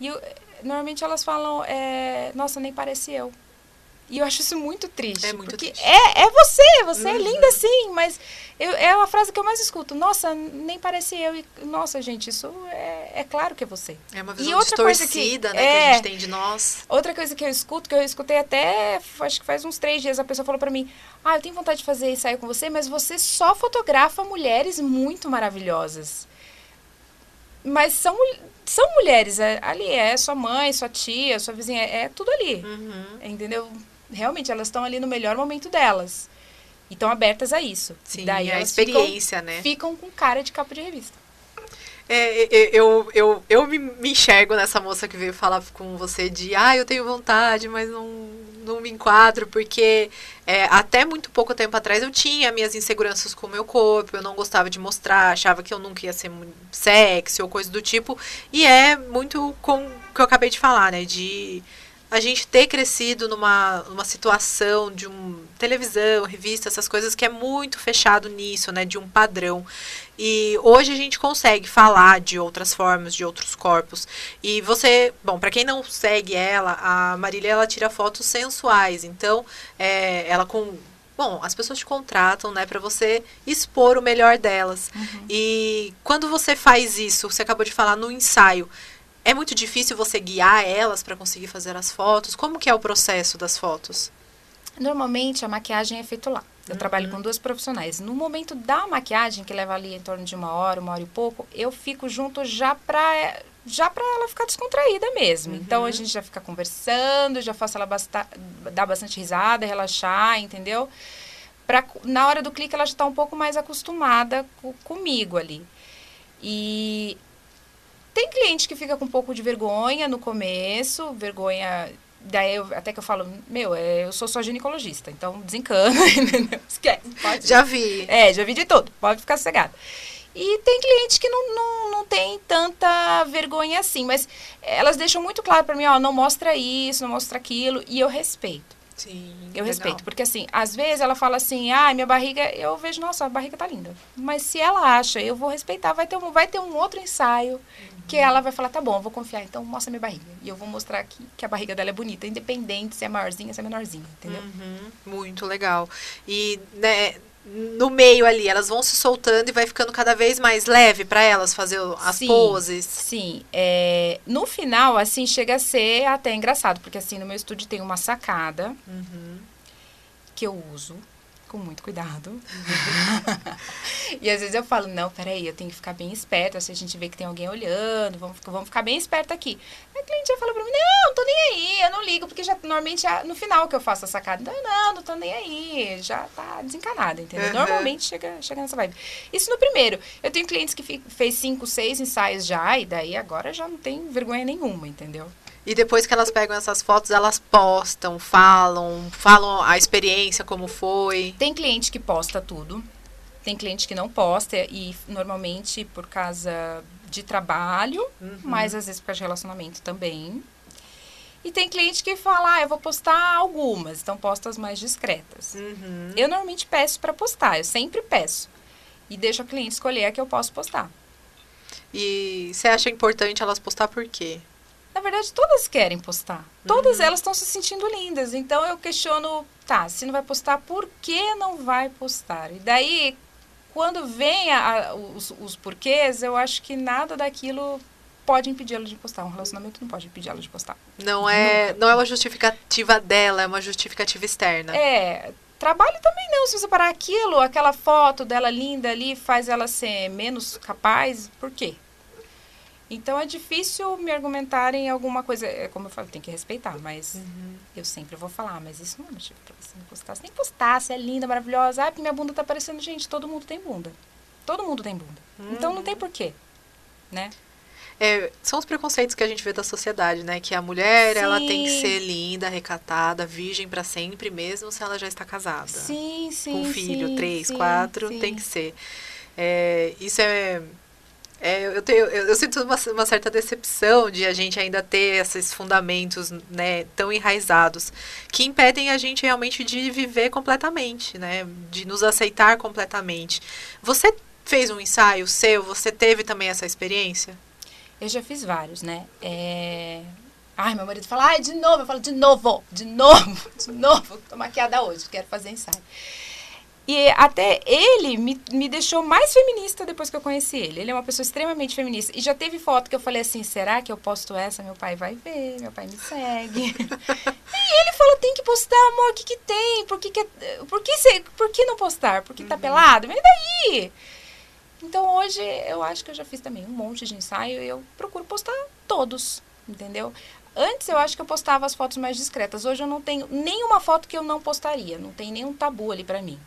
E 0.00 0.08
eu, 0.08 0.20
normalmente 0.64 1.04
elas 1.04 1.22
falam, 1.22 1.62
é, 1.62 2.32
nossa, 2.34 2.58
nem 2.58 2.72
parece 2.72 3.12
eu. 3.12 3.30
E 4.08 4.18
eu 4.18 4.24
acho 4.24 4.40
isso 4.40 4.56
muito 4.56 4.88
triste. 4.88 5.26
É 5.26 5.32
muito 5.32 5.50
porque 5.50 5.70
triste. 5.70 5.84
É, 5.84 6.22
é 6.22 6.30
você, 6.30 6.84
você 6.84 7.08
é 7.08 7.12
uhum. 7.12 7.16
é 7.16 7.18
linda 7.18 7.50
sim, 7.50 7.90
mas 7.92 8.20
eu, 8.58 8.70
é 8.72 8.94
uma 8.94 9.06
frase 9.08 9.32
que 9.32 9.38
eu 9.38 9.42
mais 9.42 9.58
escuto. 9.58 9.94
Nossa, 9.94 10.32
nem 10.32 10.78
parece 10.78 11.20
eu. 11.20 11.34
E, 11.34 11.44
nossa, 11.64 12.00
gente, 12.00 12.30
isso 12.30 12.54
é, 12.70 13.20
é 13.20 13.24
claro 13.24 13.54
que 13.54 13.64
é 13.64 13.66
você. 13.66 13.96
É 14.14 14.22
uma 14.22 14.32
visão 14.32 14.52
e 14.52 14.54
outra 14.54 14.86
distorcida, 14.86 15.50
que, 15.50 15.56
né, 15.56 15.64
é, 15.64 15.66
que 15.66 15.88
a 15.88 15.92
gente 15.94 16.02
tem 16.04 16.16
de 16.16 16.28
nós. 16.28 16.84
Outra 16.88 17.14
coisa 17.14 17.34
que 17.34 17.44
eu 17.44 17.48
escuto, 17.48 17.88
que 17.88 17.94
eu 17.96 18.02
escutei 18.02 18.38
até, 18.38 19.00
acho 19.20 19.40
que 19.40 19.46
faz 19.46 19.64
uns 19.64 19.76
três 19.76 20.00
dias, 20.00 20.20
a 20.20 20.24
pessoa 20.24 20.46
falou 20.46 20.58
para 20.58 20.70
mim, 20.70 20.88
ah, 21.24 21.36
eu 21.36 21.42
tenho 21.42 21.54
vontade 21.54 21.78
de 21.80 21.84
fazer 21.84 22.08
ensaio 22.08 22.38
com 22.38 22.46
você, 22.46 22.70
mas 22.70 22.86
você 22.86 23.18
só 23.18 23.56
fotografa 23.56 24.22
mulheres 24.22 24.78
muito 24.78 25.28
maravilhosas. 25.28 26.28
Mas 27.64 27.94
são, 27.94 28.16
são 28.64 28.88
mulheres, 28.94 29.40
é, 29.40 29.58
ali 29.60 29.90
é 29.90 30.16
sua 30.16 30.36
mãe, 30.36 30.72
sua 30.72 30.88
tia, 30.88 31.40
sua 31.40 31.52
vizinha, 31.52 31.82
é 31.82 32.08
tudo 32.08 32.30
ali. 32.30 32.64
Uhum. 32.64 33.18
Entendeu? 33.24 33.68
Realmente 34.12 34.50
elas 34.50 34.68
estão 34.68 34.84
ali 34.84 35.00
no 35.00 35.06
melhor 35.06 35.36
momento 35.36 35.68
delas. 35.68 36.28
E 36.88 36.94
estão 36.94 37.10
abertas 37.10 37.52
a 37.52 37.60
isso. 37.60 37.96
Sim, 38.04 38.24
Daí 38.24 38.50
a 38.50 38.60
experiência, 38.60 39.38
ficam, 39.38 39.54
né? 39.54 39.62
Ficam 39.62 39.96
com 39.96 40.10
cara 40.10 40.42
de 40.42 40.52
capa 40.52 40.74
de 40.74 40.80
revista. 40.80 41.26
É, 42.08 42.48
eu, 42.72 43.08
eu, 43.12 43.42
eu 43.48 43.66
me, 43.66 43.78
me, 43.78 44.12
enxergo 44.12 44.54
nessa 44.54 44.80
moça 44.80 45.08
que 45.08 45.16
veio 45.16 45.32
falar 45.32 45.60
com 45.72 45.96
você 45.96 46.30
de 46.30 46.54
ah, 46.54 46.76
eu 46.76 46.84
tenho 46.84 47.04
vontade, 47.04 47.68
mas 47.68 47.90
não, 47.90 48.06
não 48.64 48.80
me 48.80 48.88
enquadro, 48.88 49.48
porque 49.48 50.08
é, 50.46 50.66
até 50.66 51.04
muito 51.04 51.30
pouco 51.30 51.52
tempo 51.52 51.76
atrás 51.76 52.04
eu 52.04 52.10
tinha 52.12 52.52
minhas 52.52 52.76
inseguranças 52.76 53.34
com 53.34 53.48
o 53.48 53.50
meu 53.50 53.64
corpo, 53.64 54.16
eu 54.16 54.22
não 54.22 54.36
gostava 54.36 54.70
de 54.70 54.78
mostrar, 54.78 55.32
achava 55.32 55.64
que 55.64 55.74
eu 55.74 55.80
nunca 55.80 56.06
ia 56.06 56.12
ser 56.12 56.30
sexy 56.70 57.42
ou 57.42 57.48
coisa 57.48 57.68
do 57.70 57.82
tipo. 57.82 58.16
E 58.52 58.64
é 58.64 58.96
muito 58.96 59.52
com 59.60 59.84
o 59.84 60.14
que 60.14 60.20
eu 60.20 60.24
acabei 60.24 60.48
de 60.48 60.60
falar, 60.60 60.92
né? 60.92 61.04
De 61.04 61.60
a 62.10 62.20
gente 62.20 62.46
ter 62.46 62.66
crescido 62.66 63.28
numa, 63.28 63.84
numa 63.88 64.04
situação 64.04 64.92
de 64.92 65.08
um 65.08 65.44
televisão, 65.58 66.24
revista, 66.24 66.68
essas 66.68 66.86
coisas 66.86 67.14
que 67.14 67.24
é 67.24 67.28
muito 67.28 67.78
fechado 67.78 68.28
nisso, 68.28 68.70
né, 68.70 68.84
de 68.84 68.96
um 68.96 69.08
padrão. 69.08 69.66
E 70.18 70.58
hoje 70.62 70.92
a 70.92 70.96
gente 70.96 71.18
consegue 71.18 71.68
falar 71.68 72.20
de 72.20 72.38
outras 72.38 72.72
formas, 72.72 73.14
de 73.14 73.24
outros 73.24 73.54
corpos. 73.54 74.06
E 74.42 74.60
você, 74.60 75.12
bom, 75.24 75.38
para 75.38 75.50
quem 75.50 75.64
não 75.64 75.82
segue 75.82 76.34
ela, 76.34 76.78
a 76.80 77.16
Marília 77.16 77.50
ela 77.50 77.66
tira 77.66 77.90
fotos 77.90 78.24
sensuais. 78.24 79.02
Então, 79.02 79.44
é, 79.78 80.28
ela 80.28 80.46
com 80.46 80.76
Bom, 81.16 81.40
as 81.42 81.54
pessoas 81.54 81.78
te 81.78 81.86
contratam, 81.86 82.52
né, 82.52 82.66
para 82.66 82.78
você 82.78 83.22
expor 83.46 83.96
o 83.96 84.02
melhor 84.02 84.36
delas. 84.36 84.90
Uhum. 84.94 85.24
E 85.30 85.94
quando 86.04 86.28
você 86.28 86.54
faz 86.54 86.98
isso, 86.98 87.30
você 87.30 87.40
acabou 87.40 87.64
de 87.64 87.72
falar 87.72 87.96
no 87.96 88.10
ensaio, 88.10 88.68
é 89.26 89.34
muito 89.34 89.56
difícil 89.56 89.96
você 89.96 90.20
guiar 90.20 90.64
elas 90.64 91.02
para 91.02 91.16
conseguir 91.16 91.48
fazer 91.48 91.74
as 91.74 91.90
fotos? 91.90 92.36
Como 92.36 92.60
que 92.60 92.70
é 92.70 92.74
o 92.74 92.78
processo 92.78 93.36
das 93.36 93.58
fotos? 93.58 94.12
Normalmente 94.78 95.44
a 95.44 95.48
maquiagem 95.48 95.98
é 95.98 96.04
feita 96.04 96.30
lá. 96.30 96.44
Eu 96.68 96.74
uhum. 96.74 96.78
trabalho 96.78 97.10
com 97.10 97.20
duas 97.20 97.36
profissionais. 97.36 97.98
No 97.98 98.14
momento 98.14 98.54
da 98.54 98.86
maquiagem, 98.86 99.42
que 99.42 99.52
leva 99.52 99.74
ali 99.74 99.96
em 99.96 100.00
torno 100.00 100.24
de 100.24 100.36
uma 100.36 100.52
hora, 100.52 100.80
uma 100.80 100.92
hora 100.92 101.02
e 101.02 101.06
pouco, 101.06 101.44
eu 101.52 101.72
fico 101.72 102.08
junto 102.08 102.44
já 102.44 102.76
pra, 102.76 103.42
já 103.66 103.90
pra 103.90 104.04
ela 104.04 104.28
ficar 104.28 104.46
descontraída 104.46 105.10
mesmo. 105.14 105.54
Uhum. 105.54 105.58
Então 105.58 105.84
a 105.84 105.90
gente 105.90 106.08
já 106.08 106.22
fica 106.22 106.40
conversando, 106.40 107.42
já 107.42 107.52
faço 107.52 107.76
ela 107.76 107.86
basta, 107.86 108.28
dar 108.72 108.86
bastante 108.86 109.18
risada, 109.18 109.66
relaxar, 109.66 110.38
entendeu? 110.38 110.88
Pra, 111.66 111.84
na 112.04 112.28
hora 112.28 112.42
do 112.42 112.52
clique 112.52 112.76
ela 112.76 112.86
já 112.86 112.92
está 112.92 113.04
um 113.04 113.12
pouco 113.12 113.34
mais 113.34 113.56
acostumada 113.56 114.46
com, 114.62 114.72
comigo 114.84 115.36
ali. 115.36 115.66
E 116.40 117.18
tem 118.16 118.30
cliente 118.30 118.66
que 118.66 118.74
fica 118.74 118.96
com 118.96 119.04
um 119.04 119.08
pouco 119.08 119.34
de 119.34 119.42
vergonha 119.42 120.08
no 120.08 120.18
começo, 120.18 121.12
vergonha. 121.12 121.92
Daí 122.18 122.54
eu, 122.54 122.64
até 122.74 122.90
que 122.90 122.98
eu 122.98 123.02
falo, 123.02 123.30
meu, 123.46 123.74
é, 123.74 124.06
eu 124.06 124.12
sou 124.12 124.26
só 124.26 124.40
ginecologista, 124.40 125.10
então 125.10 125.38
desencana, 125.42 125.94
Esquece. 126.66 127.10
Pode. 127.20 127.46
Já 127.46 127.60
vi. 127.60 128.06
É, 128.08 128.32
já 128.32 128.42
vi 128.42 128.54
de 128.54 128.64
tudo, 128.64 128.90
pode 129.02 129.20
ficar 129.20 129.36
sossegado. 129.36 129.74
E 130.34 130.58
tem 130.58 130.80
cliente 130.80 131.20
que 131.20 131.28
não, 131.28 131.54
não, 131.54 131.90
não 131.90 132.04
tem 132.06 132.38
tanta 132.48 133.24
vergonha 133.24 133.80
assim, 133.80 134.06
mas 134.06 134.26
elas 134.62 134.96
deixam 134.96 135.22
muito 135.22 135.42
claro 135.42 135.64
para 135.64 135.76
mim, 135.76 135.84
ó, 135.84 136.00
não 136.00 136.12
mostra 136.12 136.56
isso, 136.56 137.04
não 137.04 137.10
mostra 137.10 137.36
aquilo, 137.36 137.84
e 137.86 138.00
eu 138.00 138.08
respeito. 138.08 138.75
Sim. 138.96 139.34
Eu 139.48 139.64
legal. 139.64 139.66
respeito, 139.66 140.02
porque 140.02 140.22
assim, 140.22 140.46
às 140.50 140.74
vezes 140.74 141.00
ela 141.00 141.14
fala 141.14 141.36
assim, 141.36 141.70
ah, 141.70 141.92
minha 141.92 142.06
barriga, 142.06 142.42
eu 142.54 142.76
vejo, 142.78 143.00
nossa, 143.00 143.26
a 143.26 143.28
barriga 143.28 143.56
tá 143.56 143.66
linda. 143.66 143.94
Mas 144.16 144.42
se 144.42 144.58
ela 144.58 144.96
acha, 144.98 145.20
eu 145.20 145.36
vou 145.36 145.50
respeitar, 145.50 145.92
vai 145.92 146.06
ter 146.06 146.16
um, 146.16 146.30
vai 146.32 146.46
ter 146.46 146.58
um 146.58 146.74
outro 146.74 146.98
ensaio 146.98 147.60
que 148.08 148.16
ela 148.16 148.40
vai 148.40 148.52
falar, 148.52 148.68
tá 148.68 148.80
bom, 148.80 148.96
eu 148.96 149.02
vou 149.02 149.12
confiar, 149.12 149.42
então 149.42 149.64
mostra 149.64 149.90
minha 149.90 150.00
barriga. 150.00 150.24
E 150.42 150.48
eu 150.48 150.56
vou 150.56 150.66
mostrar 150.66 151.00
aqui 151.00 151.26
que 151.36 151.44
a 151.44 151.48
barriga 151.48 151.74
dela 151.74 151.90
é 151.90 151.92
bonita, 151.92 152.26
independente 152.26 152.96
se 152.96 153.04
é 153.04 153.08
maiorzinha, 153.08 153.52
se 153.52 153.60
é 153.60 153.62
menorzinha, 153.62 154.06
entendeu? 154.18 154.40
Uhum, 154.40 154.92
muito 155.04 155.44
legal. 155.44 155.88
E, 156.26 156.58
né, 156.74 157.16
no 157.78 157.88
meio 157.90 158.26
ali, 158.26 158.48
elas 158.48 158.68
vão 158.68 158.82
se 158.82 158.96
soltando 158.96 159.48
e 159.48 159.52
vai 159.52 159.66
ficando 159.66 159.92
cada 159.92 160.14
vez 160.14 160.38
mais 160.40 160.66
leve 160.66 161.04
para 161.04 161.22
elas 161.22 161.54
fazer 161.54 161.78
as 162.02 162.16
Sim. 162.16 162.26
poses. 162.26 162.84
Sim, 162.84 163.42
é, 163.52 164.18
no 164.26 164.44
final, 164.46 164.96
assim, 164.96 165.26
chega 165.26 165.54
a 165.54 165.58
ser 165.58 166.04
até 166.06 166.34
engraçado, 166.34 166.80
porque 166.80 166.98
assim, 166.98 167.18
no 167.18 167.26
meu 167.26 167.36
estúdio 167.36 167.68
tem 167.68 167.80
uma 167.80 167.96
sacada 167.96 168.74
Uhum. 168.88 169.38
que 170.34 170.46
eu 170.46 170.60
uso 170.74 170.96
com 171.48 171.58
muito 171.58 171.82
cuidado. 171.82 172.40
e 174.20 174.28
às 174.30 174.40
vezes 174.40 174.54
eu 174.54 174.64
falo, 174.64 174.86
não, 174.88 175.10
peraí, 175.10 175.46
eu 175.46 175.52
tenho 175.54 175.70
que 175.70 175.76
ficar 175.76 175.92
bem 175.92 176.12
esperta, 176.12 176.60
se 176.60 176.72
a 176.72 176.74
gente 176.74 176.96
vê 176.96 177.08
que 177.08 177.16
tem 177.16 177.26
alguém 177.26 177.48
olhando, 177.48 178.18
vamos, 178.18 178.36
ficar- 178.36 178.52
vamos 178.52 178.68
ficar 178.68 178.82
bem 178.82 178.96
esperta 178.96 179.34
aqui. 179.34 179.58
Aí 179.94 180.00
a 180.02 180.04
cliente 180.04 180.28
já 180.28 180.36
fala 180.38 180.52
pra 180.52 180.64
mim, 180.64 180.70
não, 180.70 181.08
não 181.08 181.14
tô 181.14 181.24
nem 181.24 181.36
aí, 181.52 181.80
eu 181.82 181.90
não 181.90 182.04
ligo, 182.04 182.26
porque 182.26 182.42
já 182.44 182.54
normalmente 182.62 183.02
já, 183.02 183.24
no 183.24 183.34
final 183.34 183.68
que 183.68 183.74
eu 183.76 183.80
faço 183.80 184.04
a 184.04 184.08
sacada, 184.08 184.42
não, 184.50 184.62
não, 184.62 184.94
não 184.94 185.02
tô 185.02 185.14
nem 185.14 185.32
aí, 185.32 185.98
já 186.02 186.26
tá 186.34 186.60
desencanada, 186.62 187.20
entendeu? 187.22 187.48
Uhum. 187.48 187.54
Normalmente 187.54 188.04
chega, 188.04 188.36
chega 188.40 188.60
nessa 188.60 188.76
vibe. 188.76 188.94
Isso 189.32 189.50
no 189.50 189.58
primeiro. 189.58 189.98
Eu 190.22 190.30
tenho 190.30 190.46
clientes 190.46 190.74
que 190.74 191.00
fez 191.08 191.34
cinco, 191.34 191.66
seis 191.66 192.00
ensaios 192.00 192.44
já, 192.46 192.78
e 192.78 192.84
daí 192.86 193.16
agora 193.16 193.52
já 193.52 193.66
não 193.68 193.76
tem 193.78 194.08
vergonha 194.08 194.44
nenhuma, 194.44 194.86
entendeu? 194.86 195.30
E 195.66 195.74
depois 195.74 196.06
que 196.06 196.14
elas 196.14 196.30
pegam 196.30 196.56
essas 196.56 196.80
fotos, 196.80 197.10
elas 197.10 197.38
postam, 197.40 198.18
falam, 198.20 199.10
falam 199.10 199.60
a 199.62 199.76
experiência, 199.76 200.44
como 200.44 200.68
foi. 200.68 201.34
Tem 201.38 201.52
cliente 201.52 201.90
que 201.90 201.98
posta 201.98 202.40
tudo. 202.40 202.82
Tem 203.42 203.56
cliente 203.56 203.86
que 203.88 203.94
não 203.94 204.08
posta 204.08 204.56
e 204.56 204.94
normalmente 205.08 205.84
por 205.84 206.06
causa 206.06 206.82
de 207.10 207.22
trabalho, 207.22 208.04
Uhum. 208.20 208.38
mas 208.42 208.74
às 208.74 208.86
vezes 208.86 209.00
por 209.00 209.06
causa 209.06 209.18
de 209.18 209.22
relacionamento 209.24 209.80
também. 209.82 210.42
E 211.44 211.52
tem 211.52 211.68
cliente 211.68 212.02
que 212.02 212.16
fala, 212.16 212.54
ah, 212.54 212.62
eu 212.62 212.68
vou 212.68 212.78
postar 212.78 213.36
algumas, 213.36 214.02
então 214.02 214.16
posta 214.16 214.48
as 214.48 214.58
mais 214.58 214.78
discretas. 214.80 215.54
Uhum. 215.54 216.12
Eu 216.16 216.28
normalmente 216.28 216.66
peço 216.66 216.98
para 216.98 217.12
postar, 217.12 217.58
eu 217.58 217.64
sempre 217.64 218.02
peço. 218.02 218.48
E 219.08 219.16
deixo 219.16 219.42
a 219.42 219.44
cliente 219.44 219.70
escolher 219.74 220.06
a 220.06 220.12
que 220.12 220.20
eu 220.20 220.26
posso 220.26 220.52
postar. 220.52 220.90
E 221.94 222.50
você 222.52 222.66
acha 222.68 222.90
importante 222.90 223.42
elas 223.42 223.60
postar 223.60 223.86
por 223.86 224.08
quê? 224.08 224.40
Na 224.96 225.02
verdade, 225.02 225.30
todas 225.30 225.68
querem 225.68 225.98
postar. 225.98 226.42
Todas 226.66 227.00
elas 227.00 227.18
estão 227.18 227.34
se 227.34 227.44
sentindo 227.44 227.86
lindas. 227.86 228.32
Então 228.32 228.64
eu 228.64 228.78
questiono, 228.78 229.46
tá, 229.66 229.86
se 229.90 230.06
não 230.06 230.12
vai 230.12 230.22
postar, 230.22 230.56
por 230.56 230.88
que 231.02 231.34
não 231.34 231.58
vai 231.58 231.90
postar? 231.90 232.50
E 232.50 232.58
daí, 232.58 233.14
quando 233.74 234.06
vem 234.06 234.50
a- 234.50 234.88
a- 234.88 234.94
os, 234.94 235.34
os 235.38 235.54
porquês, 235.54 236.22
eu 236.22 236.34
acho 236.34 236.62
que 236.62 236.74
nada 236.76 237.14
daquilo 237.14 237.78
pode 238.24 238.48
impedi-la 238.48 238.86
de 238.86 238.96
postar. 238.96 239.26
Um 239.26 239.30
relacionamento 239.30 239.80
não 239.82 239.88
pode 239.88 240.06
impedi-la 240.06 240.36
de 240.36 240.48
postar. 240.48 240.78
Não 241.04 241.28
é, 241.28 241.74
não 241.74 241.90
é 241.90 241.94
uma 241.94 242.06
justificativa 242.06 242.98
dela, 242.98 243.42
é 243.42 243.46
uma 243.46 243.60
justificativa 243.60 244.24
externa. 244.24 244.74
É, 244.74 245.30
trabalho 245.58 245.98
também 246.02 246.26
não. 246.30 246.46
Se 246.46 246.58
você 246.58 246.66
parar 246.66 246.88
aquilo, 246.88 247.38
aquela 247.38 247.74
foto 247.74 248.24
dela 248.24 248.48
linda 248.48 248.88
ali 248.90 249.14
faz 249.14 249.46
ela 249.46 249.68
ser 249.68 250.08
menos 250.08 250.56
capaz, 250.56 251.30
por 251.38 251.50
quê? 251.50 251.74
Então 252.88 253.18
é 253.18 253.26
difícil 253.26 253.96
me 253.98 254.12
argumentarem 254.12 254.88
alguma 254.88 255.22
coisa. 255.22 255.46
É 255.46 255.66
como 255.68 255.86
eu 255.86 255.90
falo, 255.90 256.08
tem 256.08 256.22
que 256.22 256.30
respeitar, 256.30 256.78
mas 256.78 257.18
eu 257.76 257.84
sempre 257.84 258.14
vou 258.14 258.28
falar, 258.28 258.60
mas 258.60 258.78
isso 258.78 258.96
não 259.00 259.08
é 259.08 259.12
motivo 259.12 259.38
pra 259.44 259.54
você 259.60 259.72
não 259.76 259.84
postar. 259.86 260.14
Você 260.14 260.22
que 260.22 260.32
postar, 260.32 260.80
você 260.80 260.92
é 260.92 260.98
linda, 260.98 261.26
maravilhosa. 261.26 261.84
Ah, 261.84 261.92
minha 261.96 262.12
bunda 262.12 262.32
tá 262.32 262.42
aparecendo. 262.42 262.80
Gente, 262.80 263.08
todo 263.08 263.26
mundo 263.26 263.44
tem 263.44 263.60
bunda. 263.60 263.92
Todo 264.44 264.62
mundo 264.62 264.82
tem 264.82 264.96
bunda. 264.96 265.20
Então 265.52 265.74
não 265.74 265.82
tem 265.82 265.96
porquê. 265.96 266.32
Né? 267.10 267.30
É, 267.98 268.30
são 268.42 268.58
os 268.58 268.64
preconceitos 268.64 269.14
que 269.14 269.24
a 269.24 269.26
gente 269.26 269.42
vê 269.42 269.52
da 269.52 269.64
sociedade, 269.64 270.22
né? 270.22 270.38
Que 270.38 270.54
a 270.54 270.60
mulher, 270.60 271.16
ela 271.16 271.38
tem 271.38 271.64
que 271.64 271.70
Sim. 271.70 271.80
ser 271.80 271.98
linda, 272.00 272.48
recatada, 272.48 273.24
virgem 273.24 273.66
pra 273.66 273.82
sempre, 273.82 274.30
mesmo 274.30 274.70
se 274.70 274.82
ela 274.82 274.98
já 274.98 275.08
está 275.08 275.24
casada. 275.24 275.66
Sim, 275.66 276.28
sim. 276.30 276.52
Com 276.52 276.60
um 276.60 276.72
filho, 276.72 277.08
sim, 277.08 277.16
três, 277.16 277.46
sim, 277.48 277.56
quatro, 277.56 278.08
sim. 278.08 278.18
tem 278.18 278.34
que 278.34 278.42
ser. 278.42 278.74
É, 279.36 279.94
isso 279.98 280.20
é. 280.20 280.62
É, 281.40 281.76
eu, 281.76 281.82
tenho, 281.82 282.06
eu, 282.06 282.28
eu 282.28 282.34
sinto 282.34 282.62
uma, 282.62 282.76
uma 282.92 283.06
certa 283.06 283.30
decepção 283.30 284.10
de 284.10 284.24
a 284.24 284.32
gente 284.32 284.58
ainda 284.58 284.82
ter 284.82 285.20
esses 285.20 285.52
fundamentos 285.52 286.30
né, 286.50 286.84
tão 286.96 287.12
enraizados 287.12 287.92
que 288.32 288.44
impedem 288.44 288.90
a 288.90 288.96
gente 288.96 289.22
realmente 289.22 289.62
de 289.62 289.90
viver 289.90 290.30
completamente, 290.30 291.18
né? 291.18 291.46
De 291.70 291.86
nos 291.86 292.02
aceitar 292.02 292.56
completamente. 292.56 293.42
Você 293.82 294.14
fez 294.44 294.70
um 294.70 294.80
ensaio 294.80 295.26
seu? 295.26 295.62
Você 295.64 295.92
teve 295.92 296.24
também 296.24 296.48
essa 296.48 296.64
experiência? 296.64 297.36
Eu 298.00 298.08
já 298.08 298.22
fiz 298.22 298.42
vários, 298.42 298.82
né? 298.82 299.06
É... 299.20 300.02
Ai, 300.56 300.74
meu 300.74 300.86
marido 300.86 301.06
fala, 301.06 301.26
ai, 301.26 301.40
de 301.40 301.52
novo. 301.54 301.82
Eu 301.82 301.86
falo, 301.86 302.00
de 302.00 302.12
novo, 302.12 302.64
de 302.72 302.86
novo, 302.86 303.50
de 303.58 303.72
novo. 303.72 304.16
Tô 304.28 304.36
maquiada 304.36 304.82
hoje, 304.82 305.06
quero 305.10 305.26
fazer 305.26 305.50
ensaio. 305.50 305.82
E 306.88 307.08
até 307.16 307.60
ele 307.66 308.16
me, 308.16 308.40
me 308.52 308.68
deixou 308.68 309.02
mais 309.02 309.32
feminista 309.32 309.84
depois 309.84 310.08
que 310.08 310.14
eu 310.16 310.20
conheci 310.20 310.56
ele. 310.56 310.80
Ele 310.80 310.90
é 310.92 310.94
uma 310.94 311.02
pessoa 311.02 311.24
extremamente 311.24 311.74
feminista. 311.74 312.12
E 312.16 312.20
já 312.20 312.32
teve 312.32 312.60
foto 312.60 312.88
que 312.88 312.94
eu 312.94 313.00
falei 313.00 313.22
assim, 313.22 313.42
será 313.42 313.82
que 313.82 313.90
eu 313.90 313.96
posto 313.96 314.36
essa? 314.36 314.62
Meu 314.62 314.74
pai 314.74 314.94
vai 314.94 315.16
ver, 315.16 315.60
meu 315.60 315.72
pai 315.72 315.86
me 315.88 315.96
segue. 315.98 316.60
e 316.78 317.80
ele 317.80 317.92
falou, 317.98 318.16
tem 318.18 318.34
que 318.34 318.42
postar, 318.44 318.76
amor, 318.92 319.10
o 319.10 319.14
que 319.14 319.24
que 319.24 319.36
tem? 319.38 319.84
Por 319.86 319.98
que 319.98 320.10
que, 320.10 320.20
é- 320.20 320.58
por 320.68 320.80
que, 320.80 320.96
cê- 320.96 321.24
por 321.36 321.48
que 321.50 321.64
não 321.64 321.76
postar? 321.76 322.22
Porque 322.22 322.44
tá 322.44 322.56
pelado? 322.56 323.08
Mas 323.08 323.16
e 323.18 323.22
daí? 323.22 323.92
Então 324.82 325.16
hoje 325.16 325.40
eu 325.66 325.82
acho 325.82 326.04
que 326.04 326.10
eu 326.12 326.14
já 326.14 326.24
fiz 326.24 326.40
também 326.40 326.64
um 326.64 326.68
monte 326.70 327.04
de 327.04 327.14
ensaio 327.16 327.60
e 327.62 327.66
eu 327.66 327.82
procuro 327.96 328.24
postar 328.24 328.52
todos, 328.86 329.42
entendeu? 329.68 330.12
Antes 330.54 330.88
eu 330.88 330.96
acho 330.98 331.16
que 331.16 331.22
eu 331.22 331.26
postava 331.26 331.66
as 331.66 331.74
fotos 331.74 331.96
mais 331.96 332.16
discretas. 332.16 332.64
Hoje 332.64 332.82
eu 332.82 332.86
não 332.86 333.00
tenho 333.02 333.26
nenhuma 333.28 333.80
foto 333.80 334.06
que 334.06 334.16
eu 334.16 334.22
não 334.22 334.40
postaria. 334.40 334.98
Não 334.98 335.10
tem 335.12 335.32
nenhum 335.32 335.52
tabu 335.52 335.90
ali 335.90 336.04
pra 336.04 336.22
mim. 336.22 336.38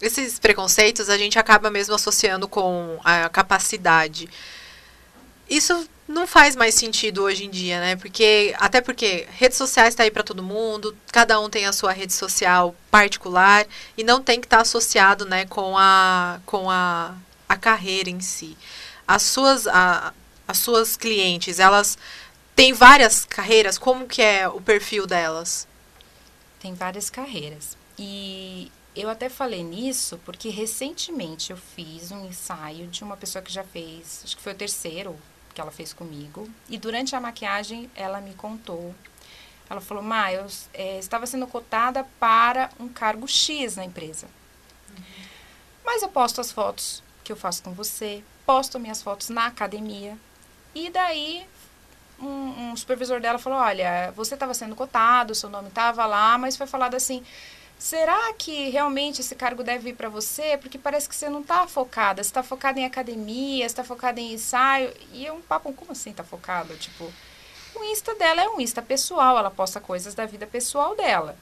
Esses 0.00 0.38
preconceitos 0.38 1.08
a 1.08 1.18
gente 1.18 1.38
acaba 1.38 1.70
mesmo 1.70 1.94
associando 1.94 2.46
com 2.46 2.98
a 3.04 3.28
capacidade. 3.28 4.28
Isso 5.48 5.88
não 6.06 6.26
faz 6.26 6.56
mais 6.56 6.74
sentido 6.74 7.22
hoje 7.22 7.44
em 7.44 7.50
dia, 7.50 7.80
né? 7.80 7.96
Porque 7.96 8.54
até 8.58 8.80
porque 8.80 9.26
redes 9.32 9.58
sociais 9.58 9.94
tá 9.94 10.04
aí 10.04 10.10
para 10.10 10.22
todo 10.22 10.42
mundo, 10.42 10.96
cada 11.12 11.38
um 11.40 11.50
tem 11.50 11.66
a 11.66 11.72
sua 11.72 11.92
rede 11.92 12.12
social 12.12 12.74
particular 12.90 13.66
e 13.96 14.02
não 14.02 14.22
tem 14.22 14.40
que 14.40 14.46
estar 14.46 14.60
associado, 14.60 15.26
né, 15.26 15.44
com 15.46 15.76
a 15.76 16.40
com 16.46 16.70
a, 16.70 17.14
a 17.48 17.56
carreira 17.56 18.08
em 18.08 18.20
si. 18.20 18.56
As 19.06 19.22
suas 19.22 19.66
a, 19.66 20.14
as 20.46 20.58
suas 20.58 20.96
clientes, 20.96 21.58
elas 21.58 21.98
têm 22.56 22.72
várias 22.72 23.24
carreiras, 23.26 23.76
como 23.76 24.06
que 24.06 24.22
é 24.22 24.48
o 24.48 24.60
perfil 24.60 25.06
delas? 25.06 25.68
Tem 26.60 26.74
várias 26.74 27.10
carreiras. 27.10 27.76
E 27.98 28.72
eu 28.94 29.08
até 29.08 29.28
falei 29.28 29.62
nisso 29.62 30.18
porque 30.24 30.48
recentemente 30.48 31.50
eu 31.50 31.56
fiz 31.56 32.10
um 32.10 32.26
ensaio 32.26 32.86
de 32.88 33.02
uma 33.04 33.16
pessoa 33.16 33.42
que 33.42 33.52
já 33.52 33.64
fez, 33.64 34.22
acho 34.24 34.36
que 34.36 34.42
foi 34.42 34.52
o 34.52 34.56
terceiro 34.56 35.16
que 35.54 35.60
ela 35.60 35.70
fez 35.70 35.92
comigo. 35.92 36.48
E 36.68 36.78
durante 36.78 37.16
a 37.16 37.20
maquiagem 37.20 37.90
ela 37.94 38.20
me 38.20 38.34
contou. 38.34 38.94
Ela 39.68 39.80
falou, 39.80 40.02
Má, 40.02 40.32
eu 40.32 40.46
eh, 40.72 40.98
estava 40.98 41.26
sendo 41.26 41.46
cotada 41.46 42.04
para 42.18 42.70
um 42.80 42.88
cargo 42.88 43.28
X 43.28 43.76
na 43.76 43.84
empresa. 43.84 44.28
Mas 45.84 46.02
eu 46.02 46.08
posto 46.08 46.40
as 46.40 46.52
fotos 46.52 47.02
que 47.24 47.32
eu 47.32 47.36
faço 47.36 47.62
com 47.62 47.72
você, 47.72 48.22
posto 48.46 48.78
minhas 48.78 49.02
fotos 49.02 49.28
na 49.28 49.46
academia. 49.46 50.16
E 50.74 50.90
daí 50.90 51.46
um, 52.20 52.70
um 52.70 52.76
supervisor 52.76 53.20
dela 53.20 53.38
falou: 53.38 53.58
Olha, 53.58 54.12
você 54.12 54.34
estava 54.34 54.54
sendo 54.54 54.74
cotado, 54.74 55.34
seu 55.34 55.48
nome 55.48 55.68
estava 55.68 56.06
lá, 56.06 56.38
mas 56.38 56.56
foi 56.56 56.66
falado 56.66 56.94
assim: 56.94 57.24
será 57.78 58.32
que 58.34 58.70
realmente 58.70 59.20
esse 59.20 59.34
cargo 59.34 59.62
deve 59.62 59.90
ir 59.90 59.94
para 59.94 60.08
você? 60.08 60.56
Porque 60.58 60.78
parece 60.78 61.08
que 61.08 61.14
você 61.14 61.28
não 61.28 61.40
está 61.40 61.66
focada. 61.66 62.22
Você 62.22 62.28
está 62.28 62.42
focada 62.42 62.80
em 62.80 62.84
academia, 62.84 63.64
você 63.64 63.72
está 63.72 63.84
focada 63.84 64.20
em 64.20 64.32
ensaio. 64.32 64.92
E 65.12 65.26
é 65.26 65.32
um 65.32 65.40
papo: 65.40 65.72
como 65.72 65.92
assim 65.92 66.10
está 66.10 66.24
focada? 66.24 66.74
Tipo, 66.76 67.12
o 67.74 67.84
Insta 67.84 68.14
dela 68.14 68.42
é 68.42 68.48
um 68.48 68.60
Insta 68.60 68.82
pessoal, 68.82 69.38
ela 69.38 69.50
posta 69.50 69.80
coisas 69.80 70.14
da 70.14 70.26
vida 70.26 70.46
pessoal 70.46 70.96
dela. 70.96 71.36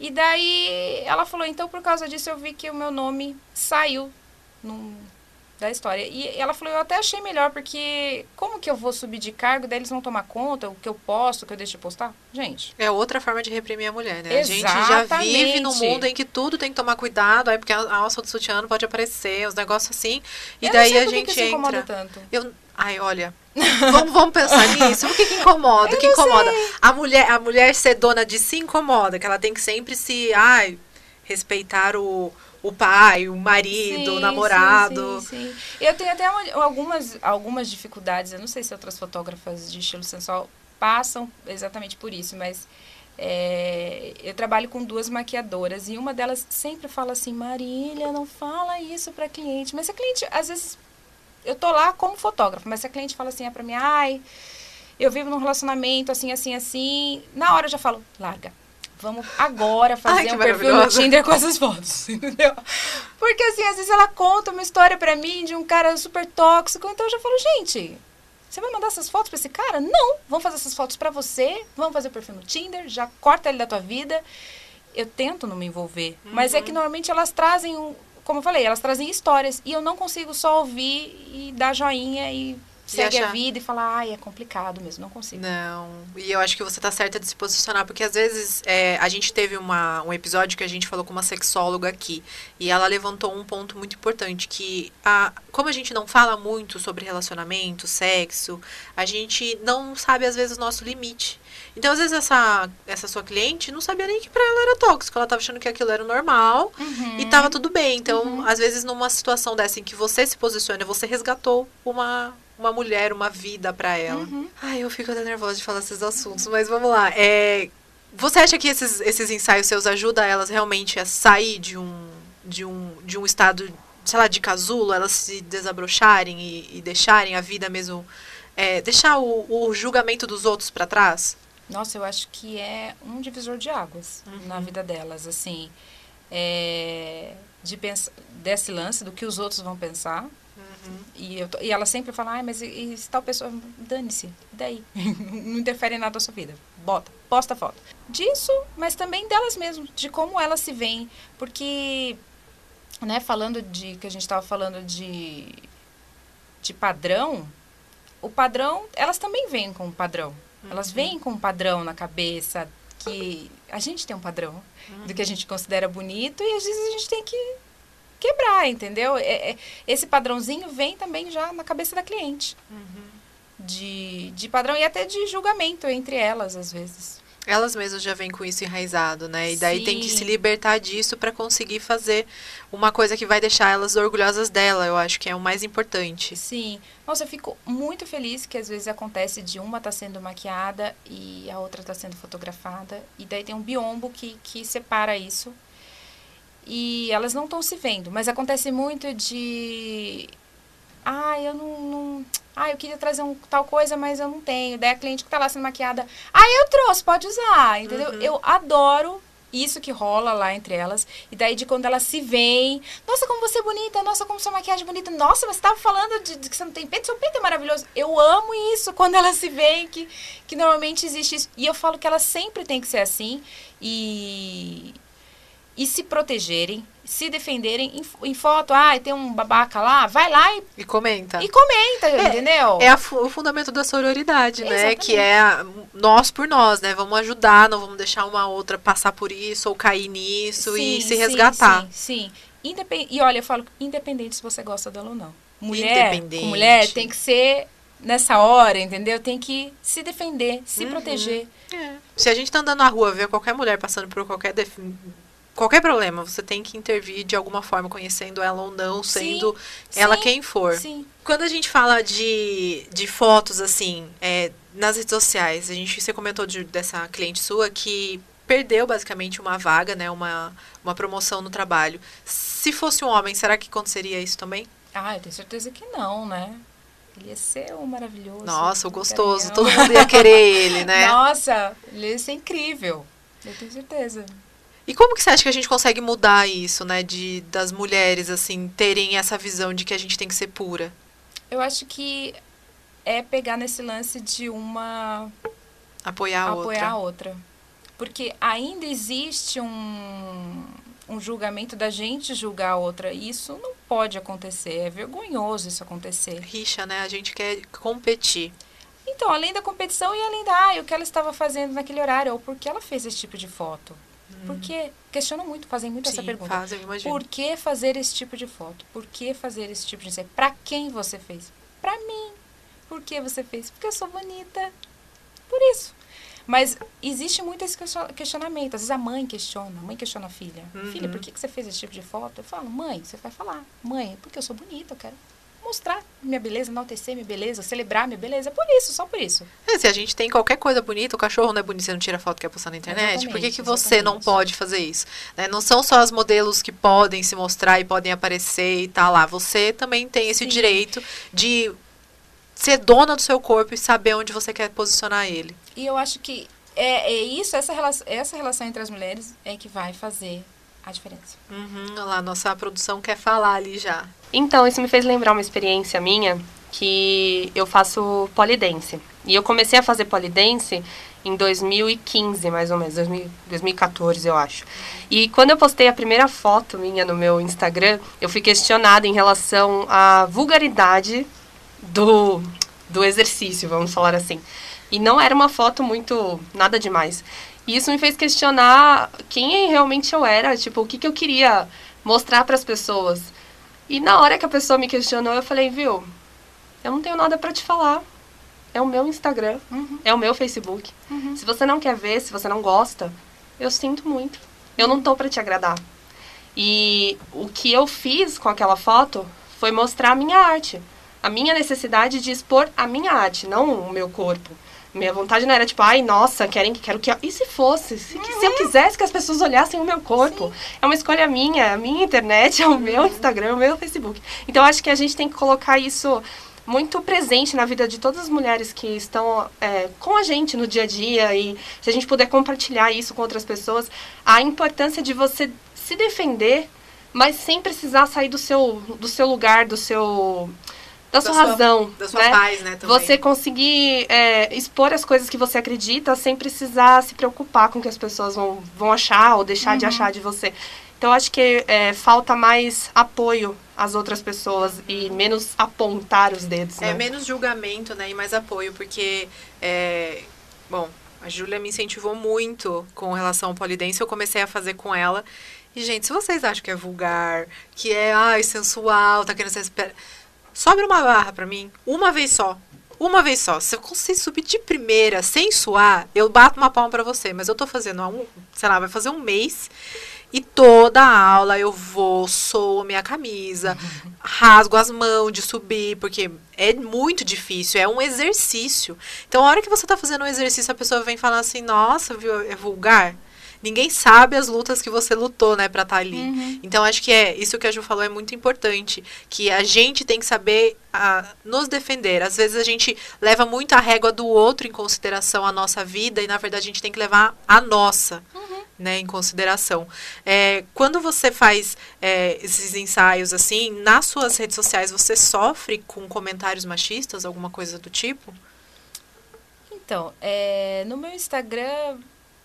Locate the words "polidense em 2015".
370.06-372.50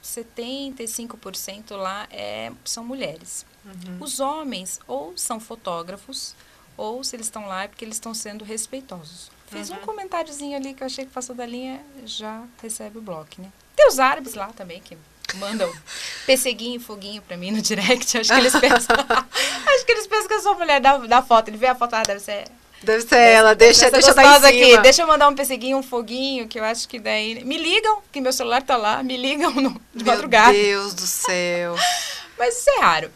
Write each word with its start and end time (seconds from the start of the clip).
75% 0.08 1.76
lá 1.76 2.08
é, 2.10 2.52
são 2.64 2.84
mulheres. 2.84 3.46
Uhum. 3.66 3.98
Os 4.00 4.20
homens 4.20 4.80
ou 4.88 5.18
são 5.18 5.40
fotógrafos, 5.40 6.34
ou 6.78 7.04
se 7.04 7.16
eles 7.16 7.28
estão 7.28 7.46
lá 7.46 7.64
é 7.64 7.68
porque 7.68 7.84
eles 7.84 7.98
estão 7.98 8.14
sendo 8.14 8.46
respeitosos. 8.46 9.30
Fiz 9.48 9.70
uhum. 9.70 9.78
um 9.78 9.80
comentáriozinho 9.80 10.56
ali 10.56 10.74
que 10.74 10.84
eu 10.84 10.88
achei 10.88 11.06
que 11.06 11.12
passou 11.12 11.36
da 11.36 11.46
linha, 11.46 11.82
já 12.06 12.44
recebe 12.62 12.98
o 12.98 13.02
bloco, 13.02 13.42
né? 13.42 13.52
Tem 13.76 13.88
os 13.88 14.00
árabes 14.00 14.34
lá 14.34 14.48
também 14.48 14.82
que 14.82 14.98
mandam 15.36 15.72
pesseguinho 16.26 16.78
e 16.78 16.80
foguinho 16.80 17.22
pra 17.22 17.36
mim 17.36 17.52
no 17.52 17.62
direct. 17.62 18.18
Acho 18.18 18.34
que 18.34 18.40
eles 18.40 18.56
pensam. 18.60 18.96
acho 18.96 19.86
que 19.86 19.92
eles 19.92 20.08
pensam 20.08 20.28
que 20.28 20.34
eu 20.34 20.42
sou 20.42 20.58
mulher 20.58 20.80
da, 20.80 20.98
da 20.98 21.22
foto. 21.22 21.50
Ele 21.50 21.58
vê 21.58 21.68
a 21.68 21.76
foto, 21.76 21.94
ah, 21.94 22.04
deve 22.04 22.22
ser 22.22 22.48
Deve 22.82 23.02
ser 23.02 23.18
ela, 23.18 23.56
deixa, 23.56 23.90
deixa 23.90 24.14
nós 24.14 24.44
aqui. 24.44 24.78
Deixa 24.80 25.02
eu 25.02 25.08
mandar 25.08 25.28
um 25.28 25.36
perseguinho, 25.36 25.78
um 25.78 25.84
foguinho, 25.84 26.48
que 26.48 26.60
eu 26.60 26.64
acho 26.64 26.88
que 26.88 27.00
daí. 27.00 27.44
Me 27.44 27.58
ligam, 27.58 28.02
que 28.12 28.22
meu 28.22 28.32
celular 28.32 28.62
tá 28.62 28.78
lá, 28.78 29.02
me 29.02 29.18
ligam 29.18 29.52
no, 29.52 29.82
de 29.94 30.04
meu 30.04 30.14
madrugada. 30.14 30.54
Meu 30.54 30.62
Deus 30.62 30.94
do 30.94 31.08
céu. 31.08 31.76
Mas 32.38 32.60
isso 32.60 32.70
é 32.70 32.80
raro. 32.80 33.12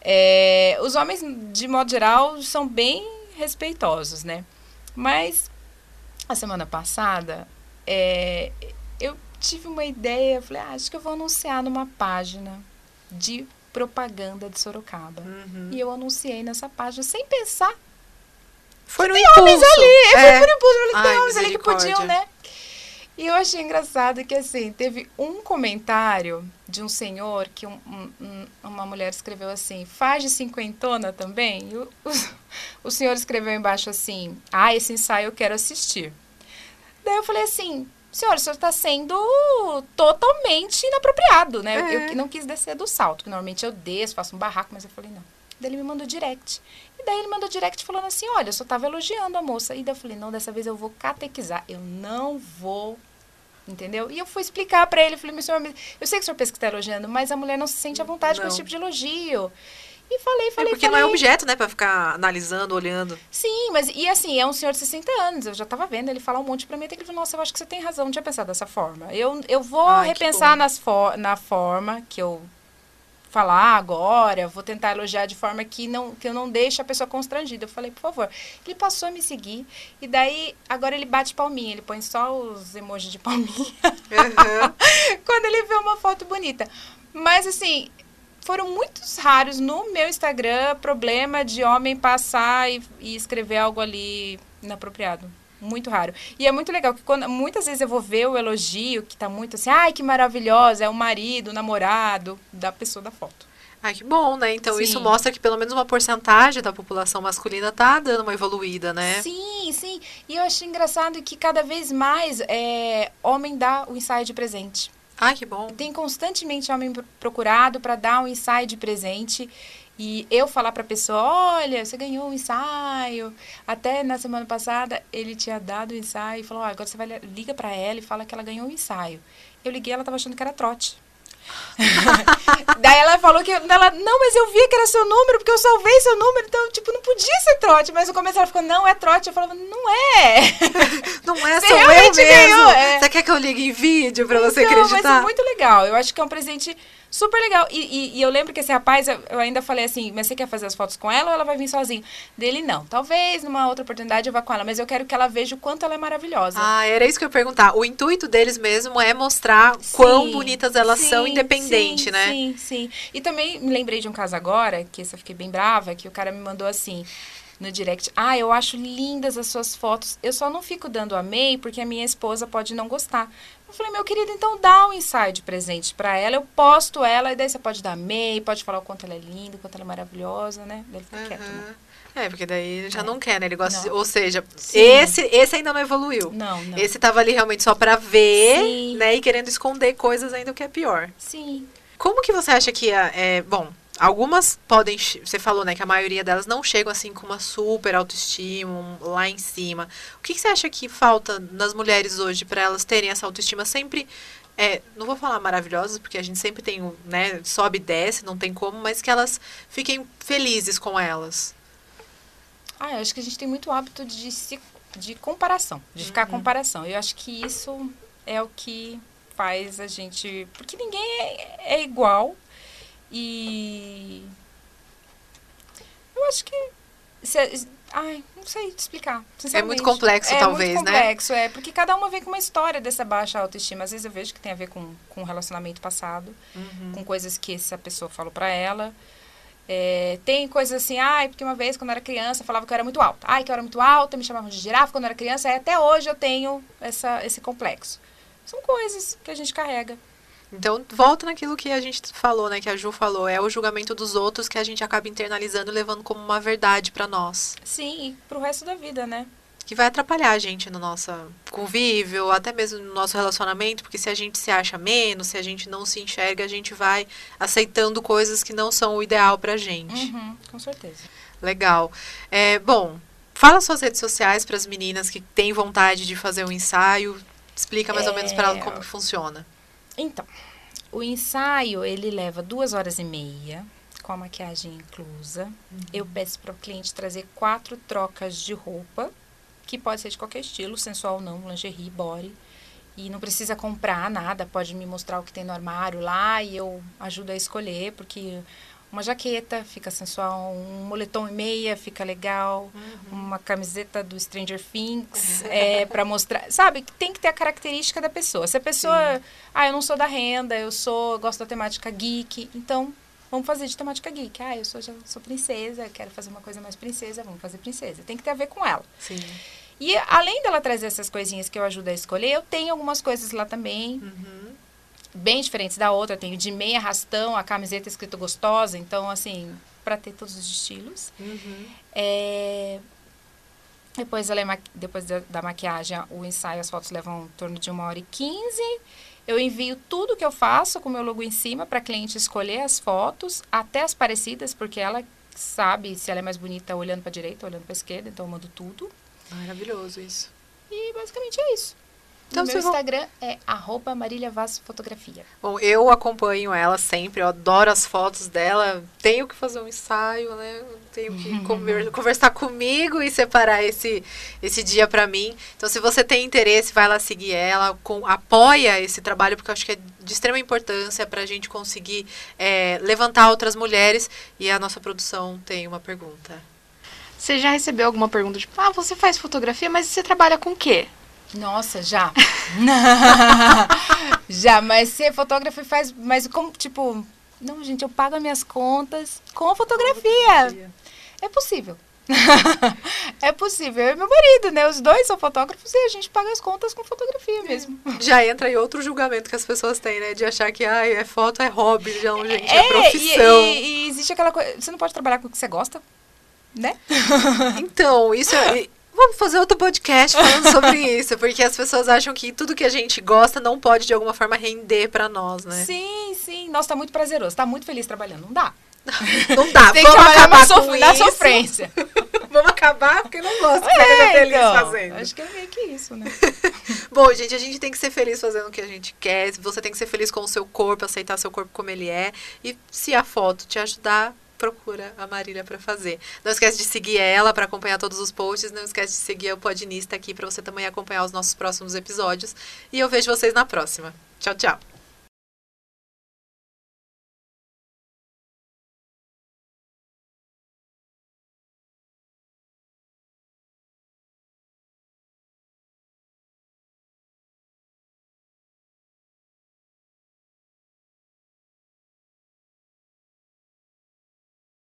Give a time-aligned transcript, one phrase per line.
[0.00, 1.20] É, os homens,
[1.52, 3.04] de modo geral, são bem
[3.36, 4.44] respeitosos, né?
[4.94, 5.50] Mas
[6.28, 7.48] a semana passada,
[7.86, 8.52] é,
[9.00, 12.60] eu tive uma ideia, falei, ah, acho que eu vou anunciar numa página
[13.10, 15.22] de propaganda de Sorocaba.
[15.22, 15.70] Uhum.
[15.72, 17.74] E eu anunciei nessa página sem pensar
[18.86, 19.40] foi no tem impulso.
[19.40, 20.14] homens ali.
[20.14, 20.38] É.
[20.38, 20.78] fui por impulso.
[20.78, 22.28] Eu falei, tem homens ali que podiam, né?
[23.18, 27.80] E eu achei engraçado que, assim, teve um comentário de um senhor que um,
[28.20, 31.70] um, uma mulher escreveu assim, faz de cinquentona também?
[31.72, 32.10] E o, o,
[32.84, 36.12] o senhor escreveu embaixo assim, ah, esse ensaio eu quero assistir.
[37.02, 39.16] Daí eu falei assim, senhor, o senhor está sendo
[39.96, 41.76] totalmente inapropriado, né?
[41.76, 41.96] É.
[41.96, 44.84] Eu, eu não quis descer do salto, que normalmente eu desço, faço um barraco, mas
[44.84, 45.24] eu falei, não.
[45.58, 46.60] Daí ele me mandou direct.
[47.06, 49.76] E daí ele mandou direct falando assim: olha, eu só tava elogiando a moça.
[49.76, 51.62] E daí eu falei: não, dessa vez eu vou catequizar.
[51.68, 52.98] Eu não vou.
[53.68, 54.10] Entendeu?
[54.10, 55.16] E eu fui explicar para ele.
[55.16, 55.62] Falei: meu senhor,
[56.00, 58.02] eu sei que o senhor pensa que está elogiando, mas a mulher não se sente
[58.02, 58.42] à vontade não.
[58.42, 59.52] com esse tipo de elogio.
[60.10, 61.00] E falei, É falei, porque falei.
[61.02, 63.18] não é objeto, né, pra ficar analisando, olhando.
[63.30, 65.46] Sim, mas e assim, é um senhor de 60 anos.
[65.46, 66.86] Eu já tava vendo ele falar um monte pra mim.
[66.86, 68.66] Até que ele falou, nossa, eu acho que você tem razão, não tinha pensado dessa
[68.66, 69.12] forma.
[69.12, 72.40] Eu, eu vou Ai, repensar nas for na forma que eu
[73.30, 77.06] falar agora, vou tentar elogiar de forma que, não, que eu não deixe a pessoa
[77.06, 77.64] constrangida.
[77.64, 78.28] Eu falei, por favor.
[78.64, 79.66] Ele passou a me seguir.
[80.00, 81.72] E daí, agora ele bate palminha.
[81.72, 83.48] Ele põe só os emojis de palminha
[84.12, 84.74] Aham.
[85.24, 86.68] quando ele vê uma foto bonita.
[87.12, 87.88] Mas assim,
[88.40, 94.38] foram muitos raros no meu Instagram problema de homem passar e, e escrever algo ali
[94.62, 95.30] inapropriado.
[95.66, 96.14] Muito raro.
[96.38, 99.28] E é muito legal que quando muitas vezes eu vou ver o elogio que tá
[99.28, 103.46] muito assim, ai que maravilhosa, é o marido, o namorado da pessoa da foto.
[103.82, 104.54] Ai, que bom, né?
[104.54, 104.82] Então Sim.
[104.82, 109.20] isso mostra que pelo menos uma porcentagem da população masculina tá dando uma evoluída, né?
[109.22, 110.00] Sim, sim.
[110.28, 114.90] E eu achei engraçado que cada vez mais é, homem dá o ensaio de presente.
[115.18, 115.68] Ai, que bom.
[115.68, 119.48] Tem constantemente homem pro- procurado para dar um ensaio de presente.
[119.98, 121.22] E eu falar para a pessoa,
[121.56, 123.32] olha, você ganhou um ensaio.
[123.66, 127.06] Até na semana passada ele tinha dado o ensaio e falou, "Ó, agora você vai
[127.06, 129.20] li- liga para ela e fala que ela ganhou um ensaio.
[129.64, 130.98] Eu liguei, ela tava achando que era trote.
[132.78, 135.58] Daí ela falou que ela, não, mas eu vi que era seu número, porque eu
[135.58, 137.92] salvei seu número, então, tipo, não podia ser trote.
[137.92, 139.28] Mas no começo ela ficou, não, é trote.
[139.28, 140.40] Eu falava, não é.
[141.24, 142.14] Não é Você só eu mesmo.
[142.14, 143.00] ganhou, é.
[143.00, 145.18] Você quer que eu ligue em vídeo pra você Então, Mas acreditar?
[145.18, 145.84] é muito legal.
[145.86, 146.76] Eu acho que é um presente
[147.10, 147.66] super legal.
[147.70, 150.34] E, e- e eu lembro que esse rapaz, eu, eu ainda falei assim, mas você
[150.34, 152.02] quer fazer as fotos com ela ou ela vai vir sozinha?
[152.36, 152.84] Dele, não.
[152.86, 155.58] Talvez numa outra oportunidade eu vá com ela, mas eu quero que ela veja o
[155.58, 156.58] quanto ela é maravilhosa.
[156.60, 157.76] Ah, era isso que eu ia perguntar.
[157.76, 162.32] O intuito deles mesmo é mostrar quão Sim, bonitas elas são, sim, independente, sim, né?
[162.32, 162.90] Sim, sim.
[163.14, 166.08] E também me lembrei de um caso agora, que esse eu fiquei bem brava, que
[166.08, 167.04] o cara me mandou assim
[167.58, 168.10] no direct.
[168.16, 170.18] Ah, eu acho lindas as suas fotos.
[170.22, 173.30] Eu só não fico dando amei porque a minha esposa pode não gostar.
[173.68, 176.36] Eu falei, meu querido, então dá um ensaio de presente pra ela.
[176.36, 179.18] Eu posto ela e daí você pode dar amei, pode falar o quanto ela é
[179.18, 180.84] linda, o quanto ela é maravilhosa, né?
[180.88, 181.40] Daí ele fica quieto.
[181.50, 181.74] né?
[182.14, 183.02] É, porque daí ele já É.
[183.02, 183.44] não quer, né?
[183.46, 183.90] Ele gosta de-.
[183.90, 184.78] Ou seja, Sim.
[184.78, 186.30] esse, esse ainda não evoluiu.
[186.32, 186.78] Não, não.
[186.78, 188.96] Esse tava ali realmente só pra ver, Sim.
[188.96, 189.14] né?
[189.16, 191.10] E querendo esconder coisas ainda o que é pior.
[191.18, 191.66] Sim.
[191.98, 195.86] Como que você acha que a- é, bom, algumas podem, você falou, né, que a
[195.86, 199.88] maioria delas não chegam assim com uma super autoestima um- lá em cima.
[200.18, 203.64] O que, que você acha que falta nas mulheres hoje para elas terem essa autoestima
[203.64, 204.06] sempre
[204.58, 208.38] é, não vou falar maravilhosas, porque a gente sempre tem, né, sobe e desce, não
[208.38, 211.54] tem como, mas que elas fiquem felizes com elas.
[212.80, 214.58] Ah, eu acho que a gente tem muito hábito de se,
[214.96, 216.06] de comparação, de Uhum.
[216.06, 216.86] ficar comparação.
[216.86, 217.90] Eu acho que isso
[218.26, 218.98] é o que
[219.34, 220.46] faz a gente.
[220.54, 222.34] Porque ninguém é, é igual.
[223.10, 224.24] E.
[226.14, 226.70] Eu acho que.
[227.22, 229.24] se- ai, não sei te explicar.
[229.38, 229.82] sinceramente.
[229.82, 230.98] complexo, é talvez, muito né?
[230.98, 231.48] complexo, é.
[231.48, 233.84] Porque cada uma vem com uma história dessa baixa autoestima.
[233.84, 236.92] Às vezes eu vejo que tem a ver com, com um relacionamento passado Uhum.
[236.94, 238.92] com coisas que essa pessoa falou pra ela.
[239.68, 242.74] É, tem coisas assim, ai, porque uma vez quando eu era criança falava que eu
[242.76, 243.26] era muito alta.
[243.28, 245.56] Ai, que eu era muito alta, me chamavam de girafa quando eu era criança, e
[245.56, 248.00] até hoje eu tenho essa, esse complexo.
[248.44, 249.98] São coisas que a gente carrega.
[250.52, 253.94] Então, volta naquilo que a gente falou, né, que a Ju falou, é o julgamento
[253.94, 257.56] dos outros que a gente acaba internalizando e levando como uma verdade para nós.
[257.64, 259.26] Sim, e pro resto da vida, né?
[259.66, 261.10] que vai atrapalhar a gente no nosso
[261.50, 265.42] convívio, até mesmo no nosso relacionamento, porque se a gente se acha menos, se a
[265.42, 267.04] gente não se enxerga, a gente vai
[267.38, 269.92] aceitando coisas que não são o ideal pra gente.
[269.92, 271.02] Uhum, com certeza.
[271.42, 271.90] Legal.
[272.30, 272.96] É, bom,
[273.34, 277.20] fala suas redes sociais para as meninas que têm vontade de fazer um ensaio.
[277.54, 278.60] Explica mais ou menos para elas É.
[278.60, 279.44] como funciona.
[279.96, 280.26] Então,
[280.92, 283.64] o ensaio, ele leva duas horas e meia,
[284.02, 285.52] com a maquiagem inclusa.
[285.92, 289.10] Eu peço para o cliente trazer quatro trocas de roupa,
[289.66, 292.32] que pode ser de qualquer estilo, sensual não, lingerie, body.
[292.96, 296.56] E não precisa comprar nada, pode me mostrar o que tem no armário lá e
[296.56, 298.40] eu ajudo a escolher, porque
[298.90, 302.70] uma jaqueta fica sensual, um moletom e meia fica legal,
[303.10, 306.84] uma camiseta do Stranger Things é para mostrar, sabe?
[306.98, 308.46] Tem que ter a característica da pessoa.
[308.46, 309.20] Se a pessoa,
[309.54, 312.92] ah, eu não sou da renda, eu sou, eu gosto da temática geek, então
[313.30, 314.42] vamos fazer de temática geek.
[314.42, 318.02] Ah, eu sou já sou princesa, quero fazer uma coisa mais princesa, vamos fazer princesa.
[318.06, 318.84] Tem que ter a ver com ela.
[318.98, 319.18] Sim.
[319.78, 323.32] E além dela trazer essas coisinhas que eu ajudo a escolher, eu tenho algumas coisas
[323.32, 324.45] lá também, Uhum.
[325.16, 326.14] Bem diferentes da outra.
[326.14, 330.46] Eu tenho de meia rastão, a camiseta escrito gostosa, então assim, para ter todos os
[330.46, 331.12] estilos.
[331.18, 331.66] Uhum.
[331.92, 332.78] É,
[333.96, 337.84] Depois, ela é depois da, maquiagem, o ensaio, as fotos levam em torno de uma
[337.84, 338.80] hora e quinze.
[339.26, 342.16] Eu envio tudo que eu faço com o meu logo em cima para a cliente
[342.16, 345.02] escolher as fotos, até as parecidas, porque ela
[345.34, 348.48] sabe se ela é mais bonita olhando para direita, olhando para esquerda, então eu mando
[348.48, 348.90] tudo.
[349.30, 350.30] Maravilhoso isso.
[350.70, 351.74] E basicamente é isso.
[352.30, 355.24] Então, meu Instagram é arroba Marília Vaz Fotografia.
[355.40, 358.84] Bom, eu acompanho ela sempre, eu adoro as fotos dela.
[359.00, 360.62] Tenho que fazer um ensaio, né?
[360.92, 364.02] Tenho que conver conversar comigo e separar esse,
[364.42, 365.36] esse dia para mim.
[365.56, 369.54] Então, se você tem interesse, vai lá seguir ela, com, apoia esse trabalho, porque eu
[369.54, 372.06] acho que é de extrema importância para a gente conseguir
[372.38, 374.10] é, levantar outras mulheres.
[374.38, 376.42] E a nossa produção tem uma pergunta.
[377.18, 380.56] Você já recebeu alguma pergunta tipo, ah, você faz fotografia, mas você trabalha com o
[380.56, 380.86] quê?
[381.34, 382.12] Nossa, já.
[384.28, 385.92] já, mas ser fotógrafo faz.
[385.92, 387.04] Mas como, tipo.
[387.40, 390.70] Não, gente, eu pago as minhas contas com a fotografia.
[391.20, 391.76] É possível.
[393.20, 393.84] é possível.
[393.84, 394.68] Eu e meu marido, né?
[394.68, 397.78] Os dois são fotógrafos e a gente paga as contas com fotografia mesmo.
[398.00, 400.14] Já entra em outro julgamento que as pessoas têm, né?
[400.14, 401.92] De achar que ah, é foto, é hobby.
[402.02, 403.42] Não, gente, é, é profissão.
[403.42, 404.54] E, e, e, existe aquela coisa.
[404.60, 405.82] Você não pode trabalhar com o que você gosta,
[406.54, 406.78] né?
[407.58, 408.68] então, isso é.
[408.96, 412.68] Vamos fazer outro podcast falando sobre isso, porque as pessoas acham que tudo que a
[412.70, 415.64] gente gosta não pode de alguma forma render para nós, né?
[415.64, 416.48] Sim, sim.
[416.48, 418.22] Nossa, tá muito prazeroso, tá muito feliz trabalhando.
[418.22, 418.54] Não dá.
[419.36, 419.72] Não dá.
[419.72, 421.04] Tem Vamos acabar com na isso.
[421.04, 421.72] sofrência.
[422.30, 424.94] Vamos acabar porque não gosto de é, feliz então, fazendo.
[424.96, 426.06] Acho que é meio que isso, né?
[426.92, 429.32] Bom, gente, a gente tem que ser feliz fazendo o que a gente quer.
[429.32, 432.12] Você tem que ser feliz com o seu corpo, aceitar seu corpo como ele é.
[432.44, 435.98] E se a foto te ajudar, procura a Marília para fazer.
[436.24, 438.52] Não esquece de seguir ela para acompanhar todos os posts.
[438.52, 442.34] Não esquece de seguir o Podinista aqui para você também acompanhar os nossos próximos episódios.
[442.72, 443.94] E eu vejo vocês na próxima.
[444.20, 444.75] Tchau, tchau.